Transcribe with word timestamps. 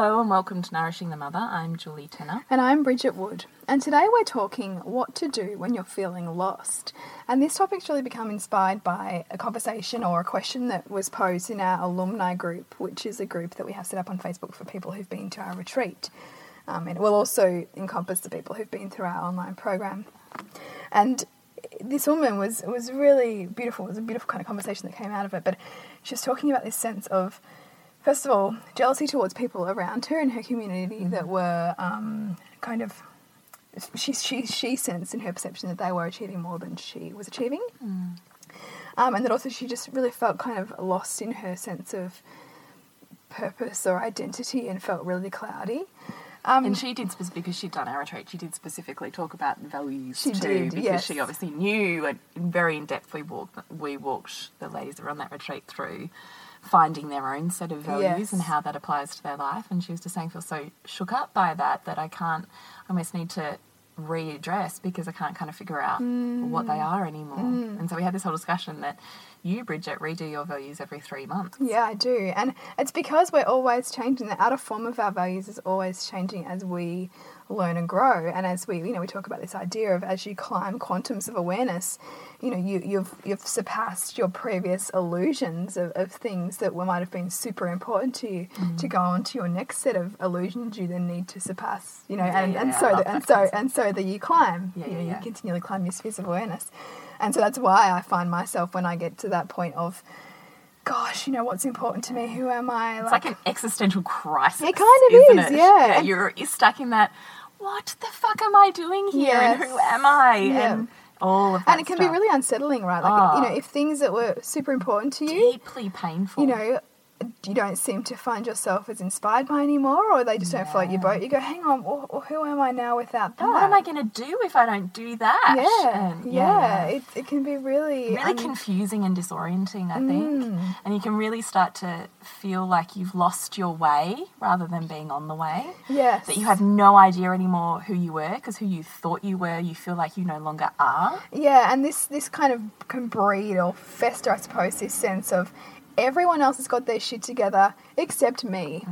Hello 0.00 0.20
and 0.20 0.30
welcome 0.30 0.62
to 0.62 0.72
Nourishing 0.72 1.10
the 1.10 1.16
Mother. 1.16 1.40
I'm 1.40 1.74
Julie 1.74 2.06
Tenner. 2.06 2.44
And 2.48 2.60
I'm 2.60 2.84
Bridget 2.84 3.16
Wood. 3.16 3.46
And 3.66 3.82
today 3.82 4.06
we're 4.08 4.22
talking 4.22 4.76
what 4.84 5.16
to 5.16 5.26
do 5.26 5.58
when 5.58 5.74
you're 5.74 5.82
feeling 5.82 6.36
lost. 6.36 6.92
And 7.26 7.42
this 7.42 7.56
topic's 7.56 7.88
really 7.88 8.02
become 8.02 8.30
inspired 8.30 8.84
by 8.84 9.24
a 9.28 9.36
conversation 9.36 10.04
or 10.04 10.20
a 10.20 10.24
question 10.24 10.68
that 10.68 10.88
was 10.88 11.08
posed 11.08 11.50
in 11.50 11.60
our 11.60 11.82
alumni 11.82 12.36
group, 12.36 12.76
which 12.78 13.04
is 13.06 13.18
a 13.18 13.26
group 13.26 13.56
that 13.56 13.66
we 13.66 13.72
have 13.72 13.86
set 13.86 13.98
up 13.98 14.08
on 14.08 14.20
Facebook 14.20 14.54
for 14.54 14.64
people 14.64 14.92
who've 14.92 15.10
been 15.10 15.30
to 15.30 15.40
our 15.40 15.56
retreat. 15.56 16.10
Um, 16.68 16.86
and 16.86 16.96
it 16.96 17.00
will 17.00 17.14
also 17.14 17.66
encompass 17.76 18.20
the 18.20 18.30
people 18.30 18.54
who've 18.54 18.70
been 18.70 18.90
through 18.90 19.06
our 19.06 19.24
online 19.24 19.56
program. 19.56 20.04
And 20.92 21.24
this 21.80 22.06
woman 22.06 22.38
was 22.38 22.62
was 22.64 22.92
really 22.92 23.46
beautiful. 23.46 23.86
It 23.86 23.88
was 23.88 23.98
a 23.98 24.02
beautiful 24.02 24.28
kind 24.28 24.40
of 24.40 24.46
conversation 24.46 24.88
that 24.88 24.96
came 24.96 25.10
out 25.10 25.26
of 25.26 25.34
it. 25.34 25.42
But 25.42 25.56
she 26.04 26.14
was 26.14 26.22
talking 26.22 26.52
about 26.52 26.64
this 26.64 26.76
sense 26.76 27.08
of 27.08 27.40
first 28.08 28.24
of 28.24 28.30
all, 28.30 28.56
jealousy 28.74 29.06
towards 29.06 29.34
people 29.34 29.66
around 29.66 30.06
her 30.06 30.18
in 30.18 30.30
her 30.30 30.42
community 30.42 31.04
that 31.08 31.28
were 31.28 31.74
um, 31.76 32.38
kind 32.62 32.80
of 32.80 33.02
she, 33.94 34.14
she 34.14 34.46
she 34.46 34.76
sensed 34.76 35.12
in 35.12 35.20
her 35.20 35.32
perception 35.32 35.68
that 35.68 35.76
they 35.76 35.92
were 35.92 36.06
achieving 36.06 36.40
more 36.40 36.58
than 36.58 36.74
she 36.76 37.12
was 37.12 37.28
achieving, 37.28 37.60
Mm. 37.84 38.16
um, 38.96 39.14
and 39.14 39.22
that 39.26 39.30
also 39.30 39.50
she 39.50 39.66
just 39.66 39.88
really 39.92 40.10
felt 40.10 40.38
kind 40.38 40.58
of 40.58 40.72
lost 40.78 41.20
in 41.20 41.32
her 41.32 41.54
sense 41.54 41.92
of 41.92 42.22
purpose 43.28 43.86
or 43.86 44.02
identity 44.02 44.68
and 44.68 44.82
felt 44.82 45.04
really 45.04 45.28
cloudy. 45.28 45.84
Um, 46.46 46.64
And 46.64 46.78
she 46.78 46.94
did, 46.94 47.10
because 47.34 47.56
she'd 47.58 47.72
done 47.72 47.88
our 47.88 47.98
retreat, 48.00 48.30
she 48.30 48.38
did 48.38 48.54
specifically 48.54 49.10
talk 49.10 49.34
about 49.34 49.58
values 49.58 50.18
She 50.22 50.32
too, 50.32 50.40
did, 50.40 50.70
because 50.70 50.84
yes. 50.84 51.04
she 51.04 51.20
obviously 51.20 51.50
knew 51.50 52.06
and 52.06 52.18
very 52.36 52.78
in 52.78 52.86
depth 52.86 53.12
we 53.12 53.22
walked, 53.22 53.58
we 53.70 53.98
walked 53.98 54.58
the 54.60 54.68
ladies 54.68 54.94
that 54.94 55.02
were 55.04 55.10
on 55.10 55.18
that 55.18 55.30
retreat 55.30 55.64
through 55.66 56.08
finding 56.60 57.08
their 57.08 57.34
own 57.34 57.50
set 57.50 57.72
of 57.72 57.82
values 57.82 58.18
Yes. 58.18 58.32
and 58.32 58.42
how 58.42 58.60
that 58.60 58.76
applies 58.76 59.16
to 59.16 59.22
their 59.22 59.36
life. 59.36 59.66
And 59.70 59.82
she 59.82 59.92
was 59.92 60.00
just 60.00 60.14
saying, 60.14 60.30
feel 60.30 60.42
so 60.42 60.70
shook 60.84 61.12
up 61.12 61.32
by 61.32 61.54
that 61.54 61.84
that 61.84 61.98
I 61.98 62.08
can't, 62.08 62.46
I 62.88 62.90
almost 62.90 63.14
need 63.14 63.30
to 63.30 63.58
readdress 64.00 64.80
because 64.80 65.08
I 65.08 65.12
can't 65.12 65.34
kind 65.34 65.48
of 65.48 65.56
figure 65.56 65.80
out 65.80 66.00
mm. 66.00 66.48
what 66.48 66.66
they 66.66 66.78
are 66.78 67.06
anymore. 67.06 67.38
Mm. 67.38 67.80
And 67.80 67.90
so 67.90 67.96
we 67.96 68.02
had 68.02 68.14
this 68.14 68.22
whole 68.22 68.32
discussion 68.32 68.80
that 68.80 68.98
you, 69.42 69.64
Bridget, 69.64 69.98
redo 69.98 70.30
your 70.30 70.44
values 70.44 70.80
every 70.80 71.00
three 71.00 71.26
months. 71.26 71.58
Yeah, 71.60 71.84
I 71.84 71.94
do. 71.94 72.32
And 72.36 72.54
it's 72.78 72.92
because 72.92 73.32
we're 73.32 73.42
always 73.44 73.90
changing. 73.90 74.28
The 74.28 74.40
outer 74.40 74.56
form 74.56 74.86
of 74.86 74.98
our 74.98 75.10
values 75.10 75.48
is 75.48 75.58
always 75.60 76.08
changing 76.08 76.46
as 76.46 76.64
we 76.64 77.10
learn 77.48 77.76
and 77.76 77.88
grow. 77.88 78.28
And 78.28 78.46
as 78.46 78.68
we, 78.68 78.78
you 78.78 78.92
know, 78.92 79.00
we 79.00 79.06
talk 79.06 79.26
about 79.26 79.40
this 79.40 79.54
idea 79.54 79.94
of 79.94 80.04
as 80.04 80.26
you 80.26 80.34
climb 80.34 80.78
quantums 80.78 81.28
of 81.28 81.36
awareness, 81.36 81.98
you 82.40 82.50
know, 82.50 82.56
you, 82.56 82.80
you've 82.84 83.14
you've 83.24 83.40
surpassed 83.40 84.18
your 84.18 84.28
previous 84.28 84.90
illusions 84.90 85.76
of, 85.76 85.92
of 85.92 86.12
things 86.12 86.58
that 86.58 86.74
were, 86.74 86.84
might 86.84 87.00
have 87.00 87.10
been 87.10 87.30
super 87.30 87.68
important 87.68 88.14
to 88.16 88.32
you 88.32 88.48
mm. 88.54 88.78
to 88.78 88.88
go 88.88 88.98
on 88.98 89.24
to 89.24 89.38
your 89.38 89.48
next 89.48 89.78
set 89.78 89.96
of 89.96 90.16
illusions 90.20 90.78
you 90.78 90.86
then 90.86 91.06
need 91.06 91.28
to 91.28 91.40
surpass. 91.40 92.04
You 92.08 92.16
know, 92.16 92.24
and, 92.24 92.52
yeah, 92.52 92.60
and 92.60 92.70
yeah, 92.70 92.80
so 92.80 92.86
that 92.88 93.06
and 93.06 93.24
so 93.24 93.34
concept. 93.34 93.54
and 93.54 93.72
so 93.72 93.92
that 93.92 94.04
you 94.04 94.18
climb. 94.18 94.72
Yeah, 94.76 94.86
you, 94.86 94.92
know, 94.92 95.00
yeah, 95.00 95.16
you 95.16 95.22
continually 95.22 95.60
climb 95.60 95.84
your 95.84 95.92
spheres 95.92 96.18
of 96.18 96.26
awareness. 96.26 96.70
And 97.20 97.34
so 97.34 97.40
that's 97.40 97.58
why 97.58 97.90
I 97.90 98.00
find 98.00 98.30
myself 98.30 98.74
when 98.74 98.86
I 98.86 98.96
get 98.96 99.18
to 99.18 99.28
that 99.30 99.48
point 99.48 99.74
of 99.74 100.02
gosh, 100.88 101.26
you 101.26 101.32
know, 101.34 101.44
what's 101.44 101.66
important 101.66 102.02
to 102.04 102.14
me? 102.14 102.34
Who 102.34 102.48
am 102.48 102.70
I? 102.70 103.02
It's 103.02 103.12
like 103.12 103.26
an 103.26 103.36
existential 103.44 104.02
crisis. 104.02 104.62
It 104.62 104.74
kind 104.74 105.02
of 105.06 105.38
is, 105.38 105.50
it? 105.52 105.56
yeah. 105.56 106.00
You're, 106.00 106.32
you're 106.34 106.46
stuck 106.46 106.80
in 106.80 106.90
that. 106.90 107.12
What 107.58 107.96
the 108.00 108.06
fuck 108.12 108.40
am 108.42 108.54
I 108.54 108.70
doing 108.70 109.08
here? 109.12 109.34
And 109.34 109.62
who 109.62 109.78
am 109.78 110.06
I? 110.06 110.36
Yeah. 110.38 110.72
And 110.74 110.88
all 111.20 111.56
of 111.56 111.64
that. 111.64 111.72
and 111.72 111.80
it 111.80 111.86
can 111.86 111.98
be 111.98 112.06
really 112.08 112.28
unsettling, 112.32 112.84
right? 112.84 113.02
Like, 113.02 113.12
Oh. 113.12 113.36
you 113.36 113.42
know, 113.42 113.48
ah. 113.54 113.56
if 113.56 113.64
things 113.66 113.98
that 114.00 114.12
were 114.12 114.36
super 114.42 114.72
important 114.72 115.12
to 115.14 115.24
you, 115.24 115.52
deeply 115.52 115.90
painful. 115.90 116.44
you 116.44 116.48
know, 116.48 116.80
you 117.46 117.54
don't 117.54 117.76
seem 117.76 118.02
to 118.04 118.16
find 118.16 118.46
yourself 118.46 118.88
as 118.88 119.00
inspired 119.00 119.48
by 119.48 119.62
anymore, 119.62 120.12
or 120.12 120.24
they 120.24 120.38
just 120.38 120.52
don't 120.52 120.68
float 120.68 120.90
your 120.90 121.00
boat. 121.00 121.22
You 121.22 121.28
go, 121.28 121.40
hang 121.40 121.62
on, 121.64 121.82
well, 121.82 122.24
who 122.28 122.44
am 122.44 122.60
I 122.60 122.70
now 122.70 122.96
without 122.96 123.36
that? 123.36 123.44
And 123.44 123.52
what 123.52 123.62
am 123.62 123.72
I 123.72 123.80
going 123.80 123.96
to 123.96 124.22
do 124.26 124.38
if 124.42 124.54
I 124.54 124.66
don't 124.66 124.92
do 124.92 125.16
that? 125.16 125.54
Yeah, 125.56 126.10
And, 126.12 126.32
yeah, 126.32 126.84
It, 126.86 127.02
it 127.14 127.26
can 127.26 127.42
be 127.42 127.56
really, 127.56 128.10
really 128.10 128.22
un- 128.22 128.36
confusing 128.36 129.04
and 129.04 129.16
disorienting, 129.16 129.90
I 129.90 129.94
think. 129.98 130.44
Mm. 130.44 130.74
And 130.84 130.94
you 130.94 131.00
can 131.00 131.14
really 131.16 131.42
start 131.42 131.74
to 131.76 132.08
feel 132.22 132.66
like 132.66 132.96
you've 132.96 133.14
lost 133.14 133.56
your 133.56 133.74
way 133.74 134.16
rather 134.40 134.66
than 134.66 134.86
being 134.86 135.10
on 135.10 135.28
the 135.28 135.34
way. 135.34 135.66
yes, 135.88 136.26
That 136.26 136.36
you 136.36 136.44
have 136.46 136.60
no 136.60 136.96
idea 136.96 137.32
anymore 137.32 137.80
who 137.80 137.94
you 137.94 138.12
were 138.12 138.34
because 138.34 138.58
who 138.58 138.66
you 138.66 138.82
thought 138.82 139.24
you 139.24 139.38
were, 139.38 139.58
you 139.58 139.74
feel 139.74 139.94
like 139.96 140.16
you 140.16 140.24
no 140.24 140.38
longer 140.38 140.70
are. 140.78 141.22
Yeah, 141.32 141.72
and 141.72 141.84
this 141.84 142.06
this 142.06 142.28
kind 142.28 142.52
of 142.52 142.60
can 142.88 143.06
breed 143.08 143.56
or 143.58 143.72
fester, 143.72 144.30
I 144.30 144.36
suppose, 144.36 144.80
this 144.80 144.94
sense 144.94 145.32
of 145.32 145.52
everyone 145.98 146.40
else 146.40 146.56
has 146.56 146.68
got 146.68 146.86
their 146.86 147.00
shit 147.00 147.22
together 147.22 147.74
except 147.96 148.44
me. 148.44 148.84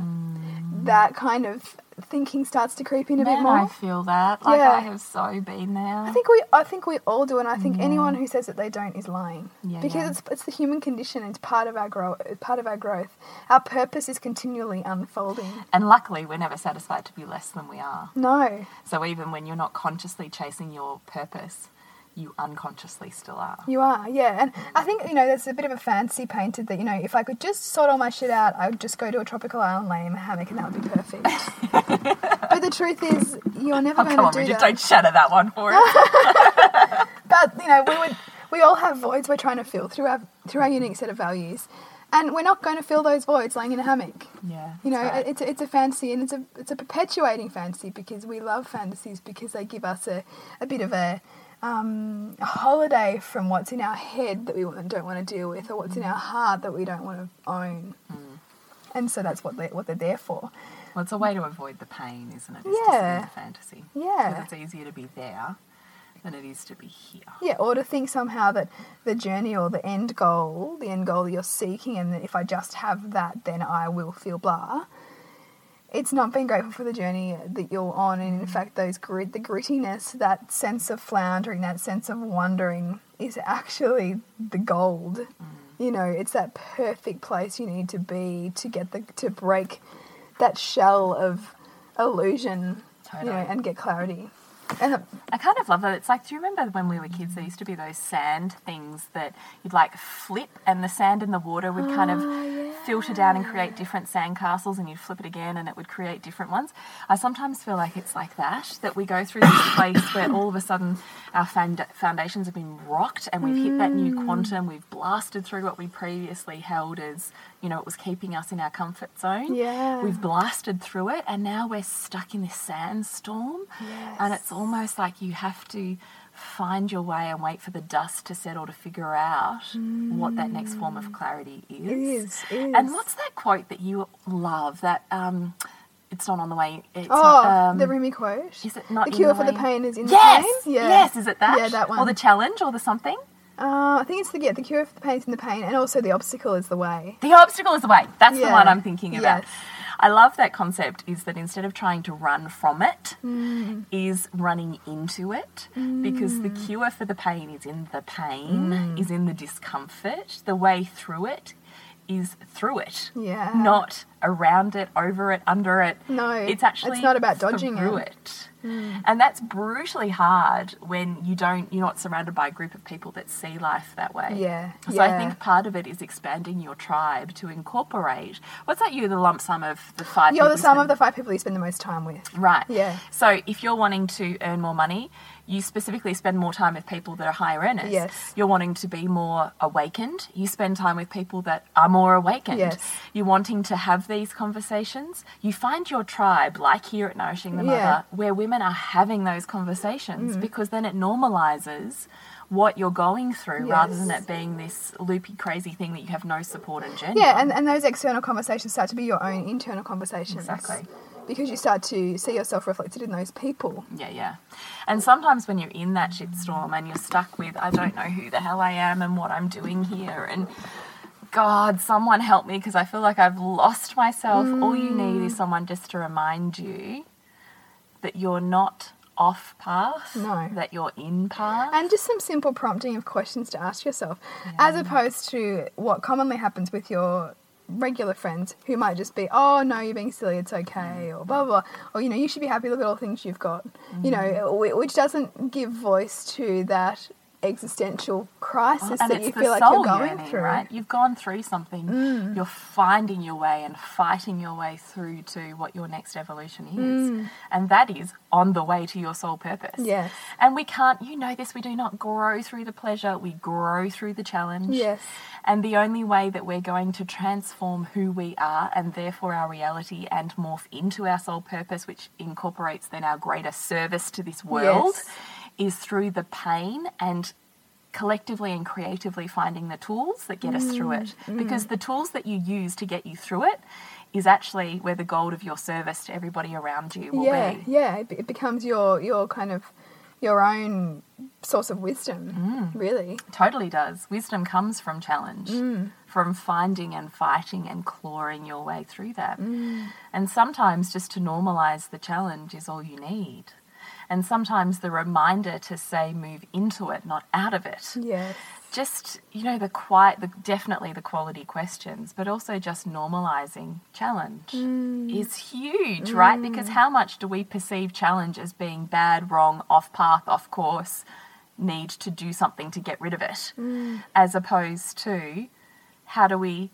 That 0.83 1.15
kind 1.15 1.45
of 1.45 1.75
thinking 1.99 2.45
starts 2.45 2.75
to 2.75 2.83
creep 2.83 3.09
in 3.09 3.19
a 3.19 3.25
bit 3.25 3.39
more. 3.39 3.57
I 3.57 3.67
feel 3.67 4.03
that. 4.03 4.45
Like 4.45 4.59
Yeah. 4.59 4.71
I 4.71 4.79
have 4.81 5.01
so 5.01 5.41
been 5.41 5.73
there. 5.73 5.83
I 5.97 6.11
think 6.11 6.29
we 6.29 6.43
I 6.53 6.63
think 6.63 6.85
we 6.85 6.99
all 7.07 7.25
do, 7.25 7.39
and 7.39 7.47
I 7.47 7.57
think 7.57 7.79
anyone 7.79 8.13
who 8.13 8.27
says 8.27 8.45
that 8.45 8.55
they 8.55 8.69
don't 8.69 8.95
is 8.95 9.07
lying. 9.07 9.49
Yeah, 9.63 9.81
because 9.81 10.03
yeah. 10.03 10.09
it's 10.09 10.21
it's 10.29 10.43
the 10.43 10.51
human 10.51 10.79
condition. 10.79 11.23
It's 11.23 11.39
part 11.39 11.67
of 11.67 11.75
our 11.75 11.89
grow 11.89 12.15
part 12.39 12.59
of 12.59 12.67
our 12.67 12.77
growth. 12.77 13.17
Our 13.49 13.59
purpose 13.59 14.07
is 14.07 14.19
continually 14.19 14.83
unfolding. 14.85 15.51
and 15.73 15.89
luckily, 15.89 16.25
we're 16.25 16.37
never 16.37 16.57
satisfied 16.57 17.03
to 17.05 17.13
be 17.13 17.25
less 17.25 17.49
than 17.49 17.67
we 17.67 17.79
are. 17.79 18.11
No, 18.15 18.65
So 18.85 19.03
even 19.03 19.31
when 19.31 19.45
you're 19.47 19.55
not 19.55 19.73
consciously 19.73 20.29
chasing 20.29 20.71
your 20.71 21.01
purpose, 21.07 21.69
you 22.17 22.33
unconsciously 22.39 23.09
still 23.11 23.35
are. 23.35 23.57
you 23.67 23.79
are. 23.79 24.09
Yeah, 24.09 24.37
and 24.41 24.51
I 24.75 24.83
think 24.83 25.07
you 25.07 25.13
know 25.13 25.25
there's 25.27 25.45
a 25.47 25.53
bit 25.53 25.65
of 25.65 25.71
a 25.71 25.77
fancy 25.77 26.25
painted 26.25 26.67
that 26.67 26.79
you 26.79 26.83
know 26.83 26.99
if 27.01 27.15
I 27.15 27.23
could 27.23 27.39
just 27.39 27.63
sort 27.65 27.89
all 27.89 27.97
my 27.97 28.09
shit 28.09 28.29
out, 28.31 28.55
I 28.57 28.69
would 28.69 28.79
just 28.79 28.97
go 28.97 29.11
to 29.11 29.19
a 29.19 29.25
tropical 29.25 29.61
island, 29.61 29.87
lay 29.87 30.05
in 30.05 30.13
a 30.13 30.17
hammock, 30.17 30.49
and 30.49 30.59
that 30.59 30.71
would 30.71 30.81
be 30.81 30.89
perfect. 30.89 31.23
but 32.51 32.61
the 32.61 32.69
truth 32.71 33.03
is, 33.03 33.37
you're 33.61 33.81
never 33.81 34.01
Oh, 34.01 34.03
going 34.05 34.15
come 34.15 34.25
on, 34.25 34.31
to 34.33 34.39
do 34.39 34.45
Bridget, 34.45 34.59
that. 34.59 34.67
don't 34.67 34.79
shatter 34.79 35.11
that 35.11 35.31
one 35.31 35.51
for 35.51 35.71
us. 35.73 37.07
But 37.29 37.53
you 37.61 37.67
know, 37.67 37.83
we 37.87 37.97
would 37.97 38.15
we 38.51 38.61
all 38.61 38.75
have 38.75 38.97
voids 38.97 39.27
we're 39.27 39.37
trying 39.37 39.57
to 39.57 39.63
fill 39.63 39.87
through 39.89 40.05
our 40.07 40.21
through 40.47 40.61
our 40.61 40.69
unique 40.69 40.95
set 40.95 41.09
of 41.09 41.17
values, 41.17 41.67
and 42.13 42.33
we're 42.33 42.41
not 42.41 42.63
going 42.63 42.77
to 42.77 42.83
fill 42.83 43.03
those 43.03 43.25
voids 43.25 43.55
laying 43.55 43.73
in 43.73 43.79
a 43.79 43.83
hammock. 43.83 44.25
yeah. 44.47 44.75
You 44.83 44.91
know, 44.91 45.03
right. 45.03 45.27
it's 45.27 45.41
a, 45.41 45.49
it's 45.49 45.61
a 45.61 45.67
fantasy, 45.67 46.13
and 46.13 46.23
it's 46.23 46.31
a 46.33 46.41
it's 46.57 46.71
a 46.71 46.75
perpetuating 46.77 47.49
fantasy 47.49 47.89
because 47.89 48.25
we 48.25 48.39
love 48.39 48.65
fantasies 48.65 49.19
because 49.19 49.51
they 49.51 49.65
give 49.65 49.83
us 49.83 50.07
a, 50.07 50.23
a 50.61 50.65
bit 50.65 50.79
of 50.81 50.93
a 50.93 51.21
um, 51.61 52.35
a 52.39 52.45
holiday 52.45 53.19
from 53.21 53.49
what's 53.49 53.71
in 53.71 53.81
our 53.81 53.95
head 53.95 54.45
that 54.45 54.55
we 54.55 54.61
don't 54.61 55.05
want 55.05 55.27
to 55.27 55.35
deal 55.35 55.49
with, 55.49 55.69
or 55.71 55.77
what's 55.77 55.95
in 55.97 56.03
our 56.03 56.13
heart 56.15 56.61
that 56.61 56.73
we 56.73 56.85
don't 56.85 57.03
want 57.03 57.19
to 57.45 57.51
own. 57.51 57.95
And 58.93 59.11
so 59.11 59.21
that's 59.21 59.43
what 59.43 59.57
they're, 59.57 59.69
what 59.69 59.85
they're 59.85 59.95
there 59.95 60.17
for. 60.17 60.49
Well, 60.95 61.03
it's 61.03 61.11
a 61.11 61.17
way 61.17 61.33
to 61.33 61.43
avoid 61.43 61.79
the 61.79 61.85
pain, 61.85 62.31
isn't 62.35 62.55
it? 62.55 62.59
Is 62.59 62.63
to 62.63 62.83
Yeah. 62.91 63.25
fantasy. 63.27 63.83
Yeah. 63.93 64.29
Because 64.29 64.53
it's 64.53 64.73
easier 64.73 64.85
to 64.85 64.91
be 64.91 65.07
there 65.15 65.55
than 66.23 66.33
it 66.33 66.43
is 66.45 66.65
to 66.65 66.75
be 66.75 66.87
here. 66.87 67.21
Yeah, 67.41 67.57
or 67.59 67.75
to 67.75 67.83
think 67.83 68.09
somehow 68.09 68.51
that 68.53 68.69
the 69.03 69.13
journey 69.13 69.55
or 69.55 69.69
the 69.69 69.85
end 69.85 70.15
goal, 70.15 70.77
the 70.79 70.87
end 70.87 71.05
goal 71.05 71.25
that 71.25 71.31
you're 71.31 71.43
seeking, 71.43 71.97
and 71.97 72.11
that 72.13 72.23
if 72.23 72.35
I 72.35 72.43
just 72.43 72.75
have 72.75 73.11
that, 73.11 73.43
then 73.45 73.61
I 73.61 73.87
will 73.89 74.11
feel 74.11 74.37
blah. 74.39 74.85
It's 75.93 76.11
not 76.11 76.33
being 76.33 76.47
grateful 76.47 76.71
for 76.71 76.83
the 76.83 76.93
journey 76.93 77.37
that 77.47 77.71
you're 77.71 77.93
on, 77.93 78.19
and 78.19 78.41
in 78.41 78.47
fact, 78.47 78.75
those 78.75 78.97
grit, 78.97 79.31
the 79.31 79.39
grittiness, 79.39 80.11
that 80.13 80.51
sense 80.51 80.89
of 80.89 80.99
floundering, 80.99 81.61
that 81.61 81.79
sense 81.79 82.09
of 82.09 82.19
wondering, 82.19 82.99
is 83.19 83.39
actually 83.45 84.19
the 84.37 84.57
gold. 84.57 85.19
Mm. 85.19 85.27
You 85.79 85.91
know, 85.91 86.05
it's 86.05 86.31
that 86.31 86.53
perfect 86.53 87.21
place 87.21 87.59
you 87.59 87.67
need 87.67 87.87
to 87.89 87.99
be 87.99 88.51
to 88.55 88.67
get 88.67 88.91
the 88.91 89.03
to 89.17 89.29
break 89.29 89.79
that 90.39 90.57
shell 90.57 91.13
of 91.13 91.55
illusion, 91.97 92.83
you 93.19 93.25
know, 93.25 93.45
and 93.47 93.63
get 93.63 93.77
clarity. 93.77 94.29
And 94.81 95.03
I 95.31 95.37
kind 95.37 95.57
of 95.59 95.69
love 95.69 95.81
that. 95.81 95.95
It's 95.95 96.09
like, 96.09 96.27
do 96.27 96.35
you 96.35 96.41
remember 96.41 96.71
when 96.71 96.87
we 96.87 96.99
were 96.99 97.07
kids, 97.07 97.35
there 97.35 97.43
used 97.43 97.59
to 97.59 97.65
be 97.65 97.75
those 97.75 97.97
sand 97.97 98.53
things 98.65 99.07
that 99.13 99.33
you'd 99.63 99.73
like 99.73 99.97
flip 99.97 100.49
and 100.65 100.83
the 100.83 100.89
sand 100.89 101.23
and 101.23 101.33
the 101.33 101.39
water 101.39 101.71
would 101.71 101.85
kind 101.85 102.11
of 102.11 102.21
ah, 102.21 102.83
filter 102.85 103.13
down 103.13 103.35
and 103.35 103.45
create 103.45 103.75
different 103.75 104.07
sand 104.07 104.37
castles 104.37 104.77
and 104.77 104.89
you'd 104.89 104.99
flip 104.99 105.19
it 105.19 105.25
again 105.25 105.57
and 105.57 105.67
it 105.67 105.75
would 105.77 105.87
create 105.87 106.21
different 106.21 106.51
ones. 106.51 106.71
I 107.09 107.15
sometimes 107.15 107.63
feel 107.63 107.75
like 107.75 107.97
it's 107.97 108.15
like 108.15 108.35
that, 108.37 108.77
that 108.81 108.95
we 108.95 109.05
go 109.05 109.23
through 109.25 109.41
this 109.41 109.75
place 109.75 110.01
where 110.13 110.31
all 110.31 110.49
of 110.49 110.55
a 110.55 110.61
sudden 110.61 110.97
our 111.33 111.45
foundations 111.45 112.47
have 112.47 112.55
been 112.55 112.77
rocked 112.87 113.29
and 113.33 113.43
we've 113.43 113.63
hit 113.63 113.77
that 113.77 113.91
new 113.91 114.15
mm. 114.15 114.25
quantum, 114.25 114.67
we've 114.67 114.89
blasted 114.89 115.45
through 115.45 115.63
what 115.63 115.77
we 115.77 115.87
previously 115.87 116.57
held 116.57 116.99
as, 116.99 117.31
you 117.67 117.69
know, 117.69 117.79
it 117.79 117.85
was 117.85 117.97
keeping 117.97 118.33
us 118.33 118.53
in 118.53 118.61
our 118.61 118.69
comfort 118.69 119.19
zone. 119.19 119.53
Yeah. 119.53 120.01
We've 120.01 120.21
blasted 120.21 120.81
through 120.81 121.09
it 121.09 121.25
and 121.27 121.43
now 121.43 121.67
we're 121.67 121.83
stuck 121.83 122.33
in 122.33 122.41
this 122.41 122.55
sandstorm. 122.55 123.63
And 124.17 124.33
it's 124.33 124.53
almost 124.53 124.97
like 124.97 125.21
you 125.21 125.33
have 125.33 125.67
to 125.69 125.97
find 126.31 126.89
your 126.89 127.01
way 127.01 127.29
and 127.29 127.41
wait 127.43 127.61
for 127.61 127.71
the 127.71 127.81
dust 127.81 128.25
to 128.27 128.35
settle 128.35 128.65
to 128.67 128.71
figure 128.71 129.13
out 129.13 129.59
what 129.73 130.37
that 130.37 130.49
next 130.49 130.75
form 130.75 130.95
of 130.95 131.11
clarity 131.11 131.65
is. 131.69 132.23
is, 132.23 132.43
it 132.49 132.73
And 132.73 132.93
what's 132.93 133.15
that 133.15 133.31
quote 133.35 133.67
that 133.67 133.81
you 133.81 134.07
love 134.25 134.79
that 134.79 135.03
um, 135.11 135.53
It's 136.09 136.25
not 136.25 136.39
on 136.39 136.47
the 136.47 136.55
way. 136.55 136.83
It's 136.95 137.09
Oh, 137.11 137.21
not, 137.21 137.45
um, 137.71 137.77
the 137.79 137.87
Rumi 137.89 138.11
quote. 138.11 138.63
Is 138.63 138.77
it 138.77 138.89
not 138.89 139.07
the 139.07 139.11
cure 139.11 139.33
the 139.33 139.35
for 139.35 139.43
the 139.51 139.57
pain 139.59 139.83
is 139.83 139.97
in 139.97 140.07
Yes, 140.07 140.45
the 140.45 140.47
pain? 140.63 140.75
Yeah. 140.75 140.87
yes. 140.87 141.17
Is 141.17 141.27
it 141.27 141.39
that? 141.41 141.57
Yeah, 141.59 141.67
that 141.67 141.89
one. 141.89 141.99
Or 141.99 142.05
the 142.05 142.13
challenge, 142.13 142.61
or 142.61 142.71
the 142.71 142.79
something. 142.79 143.17
Uh, 143.59 143.97
I 144.01 144.03
think 144.05 144.21
it's 144.21 144.31
the 144.31 144.39
yeah, 144.39 144.51
the 144.51 144.61
cure 144.61 144.85
for 144.85 144.93
the 144.93 145.01
pain 145.01 145.17
is 145.17 145.25
in 145.25 145.31
the 145.31 145.37
pain, 145.37 145.63
and 145.63 145.75
also 145.75 145.99
the 146.01 146.11
obstacle 146.11 146.53
is 146.53 146.67
the 146.67 146.77
way. 146.77 147.17
The 147.21 147.33
obstacle 147.33 147.73
is 147.73 147.81
the 147.81 147.87
way. 147.87 148.05
That's 148.19 148.37
the 148.39 148.49
one 148.49 148.67
I'm 148.67 148.81
thinking 148.81 149.15
about. 149.17 149.43
Yes. 149.43 149.51
I 149.99 150.09
love 150.09 150.37
that 150.37 150.53
concept 150.53 151.03
is 151.07 151.23
that 151.23 151.37
instead 151.37 151.65
of 151.65 151.73
trying 151.73 152.03
to 152.03 152.13
run 152.13 152.49
from 152.49 152.83
it, 152.83 153.15
Mm. 153.25 153.85
is 153.91 154.29
running 154.31 154.77
into 154.85 155.31
it 155.33 155.69
because 155.73 156.41
the 156.41 156.49
cure 156.49 156.91
for 156.91 157.05
the 157.05 157.15
pain 157.15 157.49
is 157.49 157.65
in 157.65 157.87
the 157.91 158.03
pain, 158.03 158.69
Mm. 158.69 158.99
is 158.99 159.09
in 159.09 159.25
the 159.25 159.33
discomfort. 159.33 160.43
The 160.45 160.55
way 160.55 160.83
through 160.83 161.25
it 161.25 161.55
is 162.07 162.37
through 162.47 162.77
it. 162.79 163.09
Yeah. 163.15 163.51
Not 163.55 164.05
around 164.21 164.75
it, 164.75 164.89
over 164.95 165.31
it, 165.31 165.41
under 165.47 165.81
it. 165.81 165.97
No, 166.07 166.29
it's 166.31 166.61
actually 166.63 166.91
it's 166.93 167.01
not 167.03 167.15
about 167.15 167.39
dodging 167.39 167.75
through 167.75 167.97
it. 167.97 168.49
It. 168.69 169.01
And 169.05 169.19
that's 169.19 169.39
brutally 169.39 170.09
hard 170.09 170.71
when 170.81 171.17
you 171.23 171.35
don't 171.35 171.71
you're 171.71 171.81
not 171.85 171.99
surrounded 171.99 172.33
by 172.35 172.47
a 172.47 172.51
group 172.51 172.73
of 172.75 172.83
people 172.85 173.11
that 173.13 173.29
see 173.29 173.57
life 173.59 173.93
that 173.95 174.13
way. 174.13 174.33
Yeah, 174.35 174.71
So 174.91 174.99
I 175.01 175.17
think 175.17 175.39
part 175.39 175.65
of 175.67 175.75
it 175.75 175.87
is 175.87 176.01
expanding 176.01 176.59
your 176.61 176.75
tribe 176.75 177.33
to 177.35 177.49
incorporate. 177.49 178.39
What's 178.65 178.79
that? 178.79 178.93
You 178.93 179.07
the 179.07 179.17
lump 179.19 179.41
sum 179.41 179.63
of 179.63 179.79
the 179.97 180.03
5 180.03 180.35
You're 180.35 180.49
the 180.49 180.57
sum 180.57 180.75
spend- 180.75 180.79
of 180.81 180.87
the 180.87 180.95
five 180.95 181.15
people 181.15 181.33
you 181.33 181.39
spend 181.39 181.55
the 181.55 181.59
most 181.59 181.79
time 181.81 182.05
with. 182.05 182.33
Right. 182.37 182.65
Yeah. 182.69 182.97
So 183.11 183.39
if 183.47 183.63
you're 183.63 183.75
wanting 183.75 184.07
to 184.07 184.37
earn 184.41 184.61
more 184.61 184.73
money, 184.75 185.09
you 185.49 185.61
specifically 185.61 186.13
spend 186.13 186.37
more 186.37 186.51
time 186.53 186.73
with 186.75 186.85
people 186.85 187.15
that 187.15 187.25
are 187.25 187.31
higher 187.31 187.61
earners. 187.61 187.89
Yes. 187.89 188.33
You're 188.35 188.47
wanting 188.47 188.73
to 188.75 188.87
be 188.87 189.07
more 189.07 189.53
awakened, 189.61 190.27
you 190.35 190.45
spend 190.45 190.75
time 190.77 190.97
with 190.97 191.09
people 191.09 191.41
that 191.43 191.65
are 191.75 191.87
more 191.89 192.13
awakened. 192.15 192.59
Yes. 192.59 192.77
You're 193.13 193.25
wanting 193.25 193.63
to 193.63 193.75
have 193.77 194.07
these 194.09 194.33
conversations. 194.33 195.23
You 195.41 195.53
find 195.53 195.89
your 195.89 196.03
tribe, 196.03 196.57
like 196.59 196.85
here 196.87 197.07
at 197.07 197.15
Nourishing 197.15 197.55
the 197.55 197.63
Mother, 197.63 197.77
Yeah. 197.77 198.01
where 198.11 198.33
women 198.33 198.61
are 198.61 198.71
having 198.73 199.23
those 199.23 199.45
conversations 199.45 200.35
Mm. 200.35 200.41
because 200.41 200.67
then 200.69 200.83
it 200.85 200.95
normalizes 200.95 202.07
what 202.49 202.77
you're 202.77 202.91
going 202.91 203.33
through 203.33 203.69
rather 203.69 203.95
than 203.95 204.09
it 204.11 204.25
being 204.27 204.57
this 204.57 204.93
loopy, 204.99 205.33
crazy 205.35 205.71
thing 205.71 205.93
that 205.93 206.01
you 206.01 206.07
have 206.07 206.23
no 206.25 206.41
support 206.41 206.83
and 206.83 206.97
journey. 206.97 207.19
Yeah, 207.21 207.33
on. 207.35 207.39
and, 207.41 207.53
and 207.53 207.67
those 207.67 207.83
external 207.83 208.21
conversations 208.21 208.73
start 208.73 208.89
to 208.89 208.95
be 208.95 209.03
your 209.03 209.21
own 209.23 209.47
internal 209.47 209.83
conversations. 209.83 210.47
Exactly. 210.49 210.85
Because 211.27 211.49
you 211.49 211.57
start 211.57 211.83
to 211.83 212.17
see 212.17 212.35
yourself 212.35 212.67
reflected 212.67 213.01
in 213.01 213.11
those 213.11 213.31
people. 213.31 213.85
Yeah, 213.95 214.09
yeah. 214.09 214.35
And 214.87 215.03
sometimes 215.03 215.47
when 215.47 215.57
you're 215.57 215.69
in 215.71 215.93
that 215.95 216.11
shitstorm 216.11 216.75
and 216.75 216.87
you're 216.87 216.95
stuck 216.95 217.37
with, 217.37 217.57
I 217.57 217.69
don't 217.69 217.95
know 217.95 218.03
who 218.03 218.29
the 218.29 218.39
hell 218.39 218.61
I 218.61 218.71
am 218.71 219.01
and 219.01 219.17
what 219.17 219.31
I'm 219.31 219.47
doing 219.47 219.83
here, 219.83 220.27
and 220.31 220.47
God, 221.31 221.81
someone 221.81 222.21
help 222.21 222.47
me 222.47 222.57
because 222.57 222.75
I 222.75 222.85
feel 222.85 223.01
like 223.01 223.19
I've 223.19 223.37
lost 223.37 223.95
myself. 223.97 224.47
All 224.61 224.75
you 224.75 224.91
need 224.91 225.25
is 225.25 225.33
mm. 225.33 225.37
someone 225.37 225.65
just 225.65 225.91
to 225.91 225.99
remind 225.99 226.57
you 226.57 227.05
that 228.01 228.15
you're 228.15 228.41
not 228.41 228.93
off 229.17 229.55
path, 229.59 230.15
No. 230.15 230.49
that 230.53 230.71
you're 230.71 230.91
in 230.95 231.27
path. 231.27 231.71
And 231.73 231.89
just 231.89 232.05
some 232.05 232.19
simple 232.19 232.53
prompting 232.53 232.95
of 232.95 233.05
questions 233.05 233.49
to 233.49 233.61
ask 233.61 233.83
yourself, 233.83 234.19
as 234.59 234.75
opposed 234.75 235.29
to 235.29 235.67
what 235.75 236.01
commonly 236.01 236.37
happens 236.37 236.71
with 236.71 236.89
your 236.89 237.35
regular 237.67 238.13
friends 238.13 238.55
who 238.65 238.77
might 238.77 238.97
just 238.97 239.15
be, 239.15 239.27
oh 239.31 239.63
no, 239.63 239.79
you're 239.79 239.93
being 239.93 240.11
silly, 240.11 240.37
it's 240.37 240.53
okay, 240.53 241.11
or 241.11 241.25
blah 241.25 241.43
blah, 241.43 241.61
blah. 241.61 241.63
or 241.93 242.01
you 242.01 242.09
know, 242.09 242.15
you 242.15 242.27
should 242.27 242.41
be 242.41 242.47
happy. 242.47 242.69
Look 242.69 242.79
at 242.79 242.85
all 242.85 242.95
the 242.95 242.99
things 242.99 243.25
you've 243.25 243.39
got. 243.39 243.65
You 244.03 244.11
mm. 244.11 244.33
know, 244.33 244.53
which 244.77 244.93
doesn't 244.93 245.51
give 245.51 245.71
voice 245.71 246.25
to 246.35 246.63
that 246.65 247.09
existential 247.43 248.27
crisis 248.39 248.99
and 248.99 249.11
that 249.11 249.23
you 249.23 249.31
feel 249.31 249.51
like 249.51 249.61
you're 249.61 249.83
going 249.83 250.09
yearning, 250.09 250.27
through. 250.27 250.39
Mm. 250.39 250.43
right? 250.43 250.71
You've 250.71 250.87
gone 250.87 251.15
through 251.15 251.43
something. 251.43 252.33
You're 252.35 252.45
finding 252.45 253.21
your 253.21 253.35
way 253.35 253.63
and 253.63 253.77
fighting 253.77 254.39
your 254.39 254.55
way 254.55 254.79
through 254.81 255.21
to 255.23 255.53
what 255.53 255.75
your 255.75 255.87
next 255.87 256.15
evolution 256.15 256.67
is, 256.67 257.29
and 257.51 257.69
that 257.69 257.95
is 257.95 258.13
on 258.31 258.53
the 258.53 258.63
way 258.63 258.85
to 258.87 258.99
your 258.99 259.13
soul 259.13 259.37
purpose. 259.37 259.79
Mm. 259.79 259.85
Yes. 259.85 260.11
And 260.39 260.55
we 260.55 260.63
can't. 260.63 261.01
You 261.01 261.15
know 261.15 261.35
this. 261.35 261.53
We 261.53 261.61
do 261.61 261.75
not 261.75 261.99
grow 261.99 262.41
through 262.41 262.65
the 262.65 262.73
pleasure. 262.73 263.17
We 263.17 263.31
grow 263.33 263.89
through 263.89 264.15
the 264.15 264.23
challenge. 264.23 264.75
Yes. 264.75 264.99
And 265.45 265.63
the 265.63 265.77
only 265.77 266.03
way 266.03 266.29
that 266.29 266.45
we're 266.45 266.59
going 266.59 266.91
to 266.93 267.05
transform 267.05 267.85
who 267.93 268.11
we 268.11 268.35
are 268.37 268.69
and 268.75 268.93
therefore 268.95 269.33
our 269.33 269.49
reality 269.49 270.05
and 270.11 270.35
morph 270.35 270.65
into 270.71 271.07
our 271.07 271.17
soul 271.19 271.39
purpose, 271.41 271.87
which 271.87 272.09
incorporates 272.19 272.87
then 272.87 273.03
our 273.05 273.17
greater 273.17 273.51
service 273.51 274.11
to 274.11 274.23
this 274.23 274.43
world, 274.43 274.95
Yes. 274.95 275.05
Is 275.57 275.75
through 275.75 276.11
the 276.11 276.23
pain 276.23 276.87
and 276.99 277.33
collectively 277.93 278.51
and 278.51 278.65
creatively 278.65 279.27
finding 279.27 279.69
the 279.69 279.77
tools 279.77 280.25
that 280.27 280.39
get 280.39 280.53
us 280.53 280.71
through 280.75 280.91
it. 280.91 281.15
Mm, 281.25 281.37
Because 281.37 281.65
the 281.67 281.77
tools 281.77 282.11
that 282.11 282.27
you 282.27 282.37
use 282.37 282.75
to 282.75 282.85
get 282.85 283.05
you 283.07 283.15
through 283.15 283.45
it 283.45 283.59
is 284.13 284.27
actually 284.27 284.77
where 284.77 284.93
the 284.95 285.03
gold 285.03 285.33
of 285.33 285.41
your 285.43 285.57
service 285.57 286.05
to 286.05 286.13
everybody 286.13 286.53
around 286.55 286.95
you 286.95 287.11
will 287.11 287.25
yeah, 287.25 287.53
be. 287.55 287.63
yeah, 287.71 287.97
it, 287.97 288.07
it 288.11 288.27
becomes 288.27 288.63
your 288.63 289.01
your 289.01 289.27
kind 289.27 289.51
of 289.51 289.63
your 290.21 290.41
own 290.43 291.03
source 291.43 291.69
of 291.69 291.77
wisdom, 291.79 292.33
Mm. 292.73 292.79
really. 292.79 293.19
Totally 293.31 293.69
does. 293.69 294.07
Wisdom 294.09 294.45
comes 294.45 294.79
from 294.79 294.99
challenge, 294.99 295.49
Mm. 295.51 295.91
from 296.07 296.33
finding 296.33 296.95
and 296.95 297.11
fighting 297.13 297.67
and 297.69 297.85
clawing 297.85 298.45
your 298.45 298.63
way 298.63 298.83
through 298.83 299.13
that. 299.13 299.39
Mm. 299.39 299.87
And 300.13 300.27
sometimes 300.29 300.91
just 300.91 301.11
to 301.11 301.19
normalize 301.19 301.89
the 301.91 301.99
challenge 301.99 302.55
is 302.55 302.67
all 302.69 302.81
you 302.81 302.97
need. 302.97 303.45
And 304.09 304.25
sometimes 304.25 304.79
the 304.79 304.91
reminder 304.91 305.59
to 305.59 305.77
say 305.77 306.13
move 306.13 306.45
into 306.53 306.91
it, 306.91 307.05
not 307.05 307.25
out 307.33 307.53
of 307.53 307.65
it. 307.65 307.95
Yes. 307.99 308.35
Just, 308.71 309.21
you 309.31 309.43
know, 309.43 309.57
the 309.57 309.69
quiet, 309.69 310.19
the, 310.21 310.29
definitely 310.43 310.93
the 310.93 311.01
quality 311.01 311.43
questions, 311.45 312.13
but 312.13 312.27
also 312.27 312.59
just 312.59 312.87
normalizing 312.87 313.79
challenge 313.93 314.51
mm. 314.51 315.13
is 315.13 315.35
huge, 315.35 316.11
right? 316.11 316.41
Because 316.41 316.67
mm. 316.67 316.73
how 316.73 316.89
much 316.89 317.17
do 317.17 317.27
we 317.27 317.43
perceive 317.43 317.93
challenge 317.93 318.37
as 318.37 318.53
being 318.53 318.85
bad, 318.85 319.31
wrong, 319.31 319.63
off 319.69 319.91
path, 319.93 320.23
off 320.27 320.49
course, 320.51 321.05
need 321.57 321.89
to 321.89 322.11
do 322.11 322.31
something 322.31 322.69
to 322.71 322.79
get 322.79 322.99
rid 323.01 323.13
of 323.13 323.21
it, 323.21 323.53
mm. 323.57 324.03
as 324.13 324.35
opposed 324.35 324.97
to 324.99 325.47
how 326.05 326.27
do 326.27 326.37
we 326.37 326.69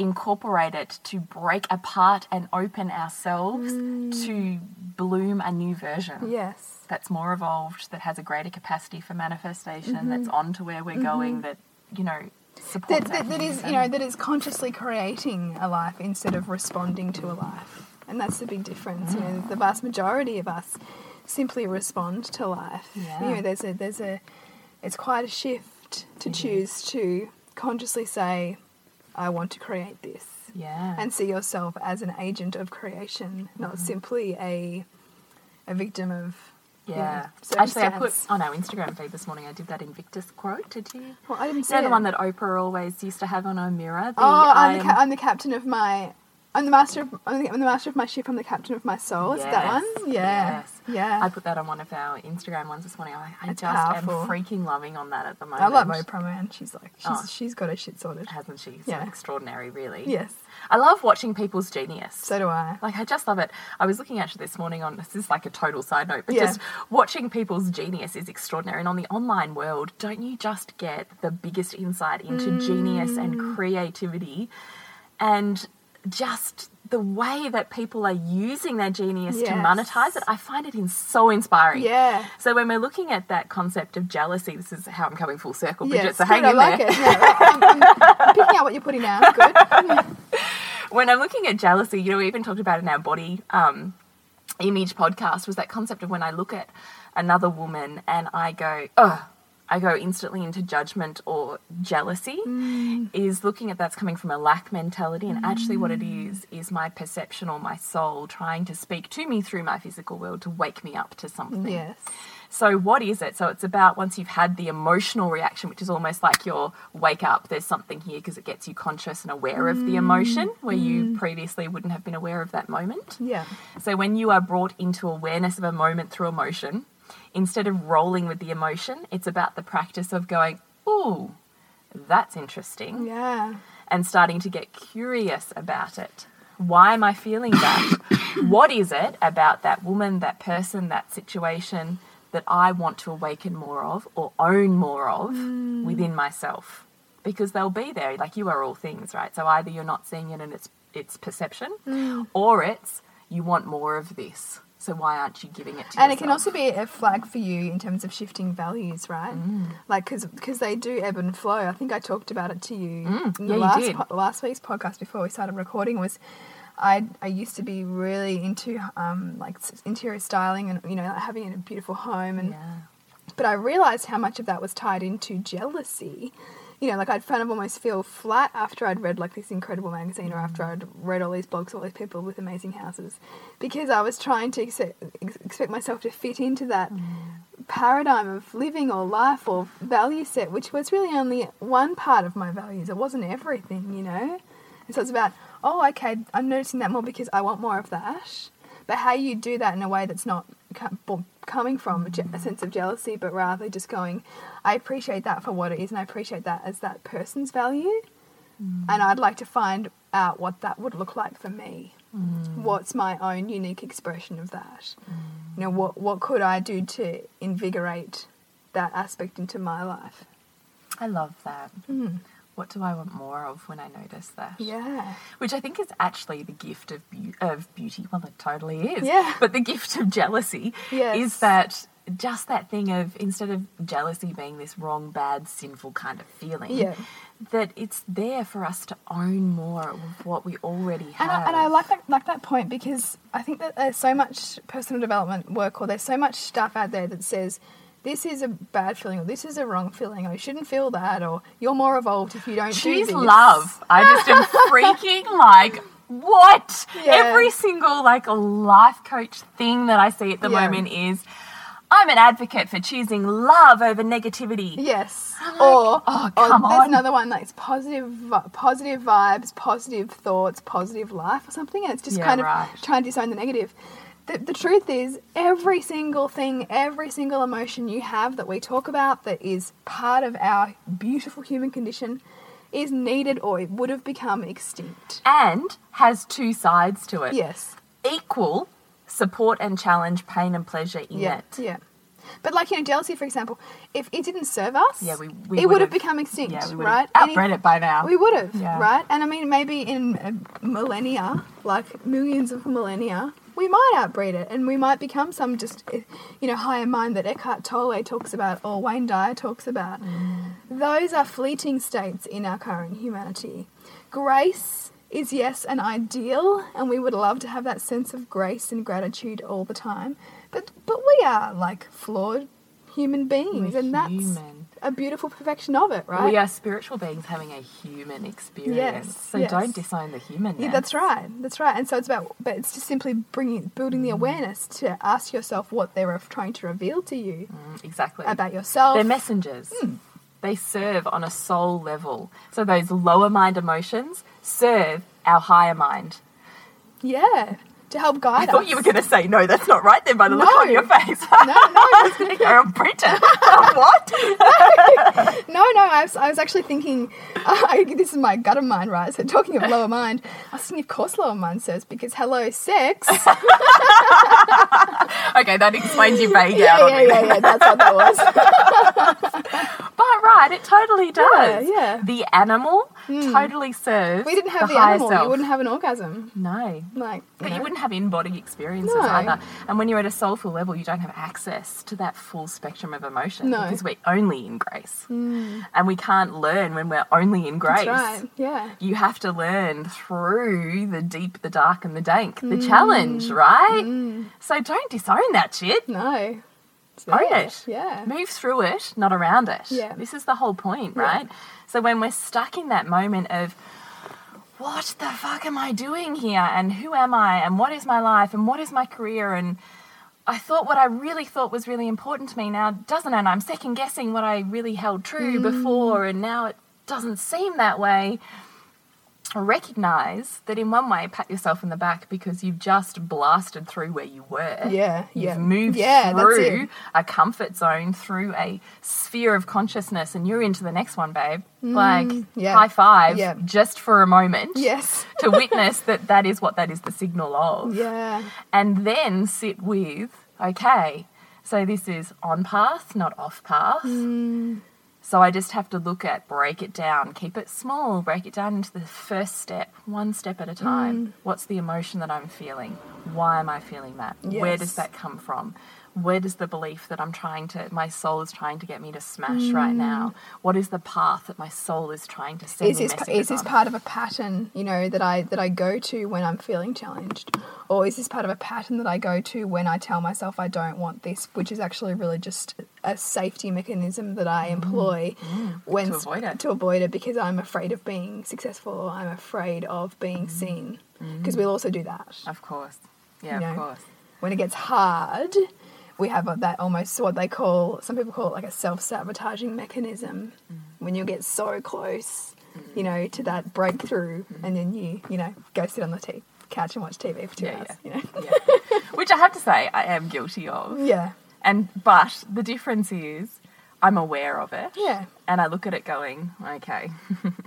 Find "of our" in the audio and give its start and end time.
51.80-52.18, 280.22-280.74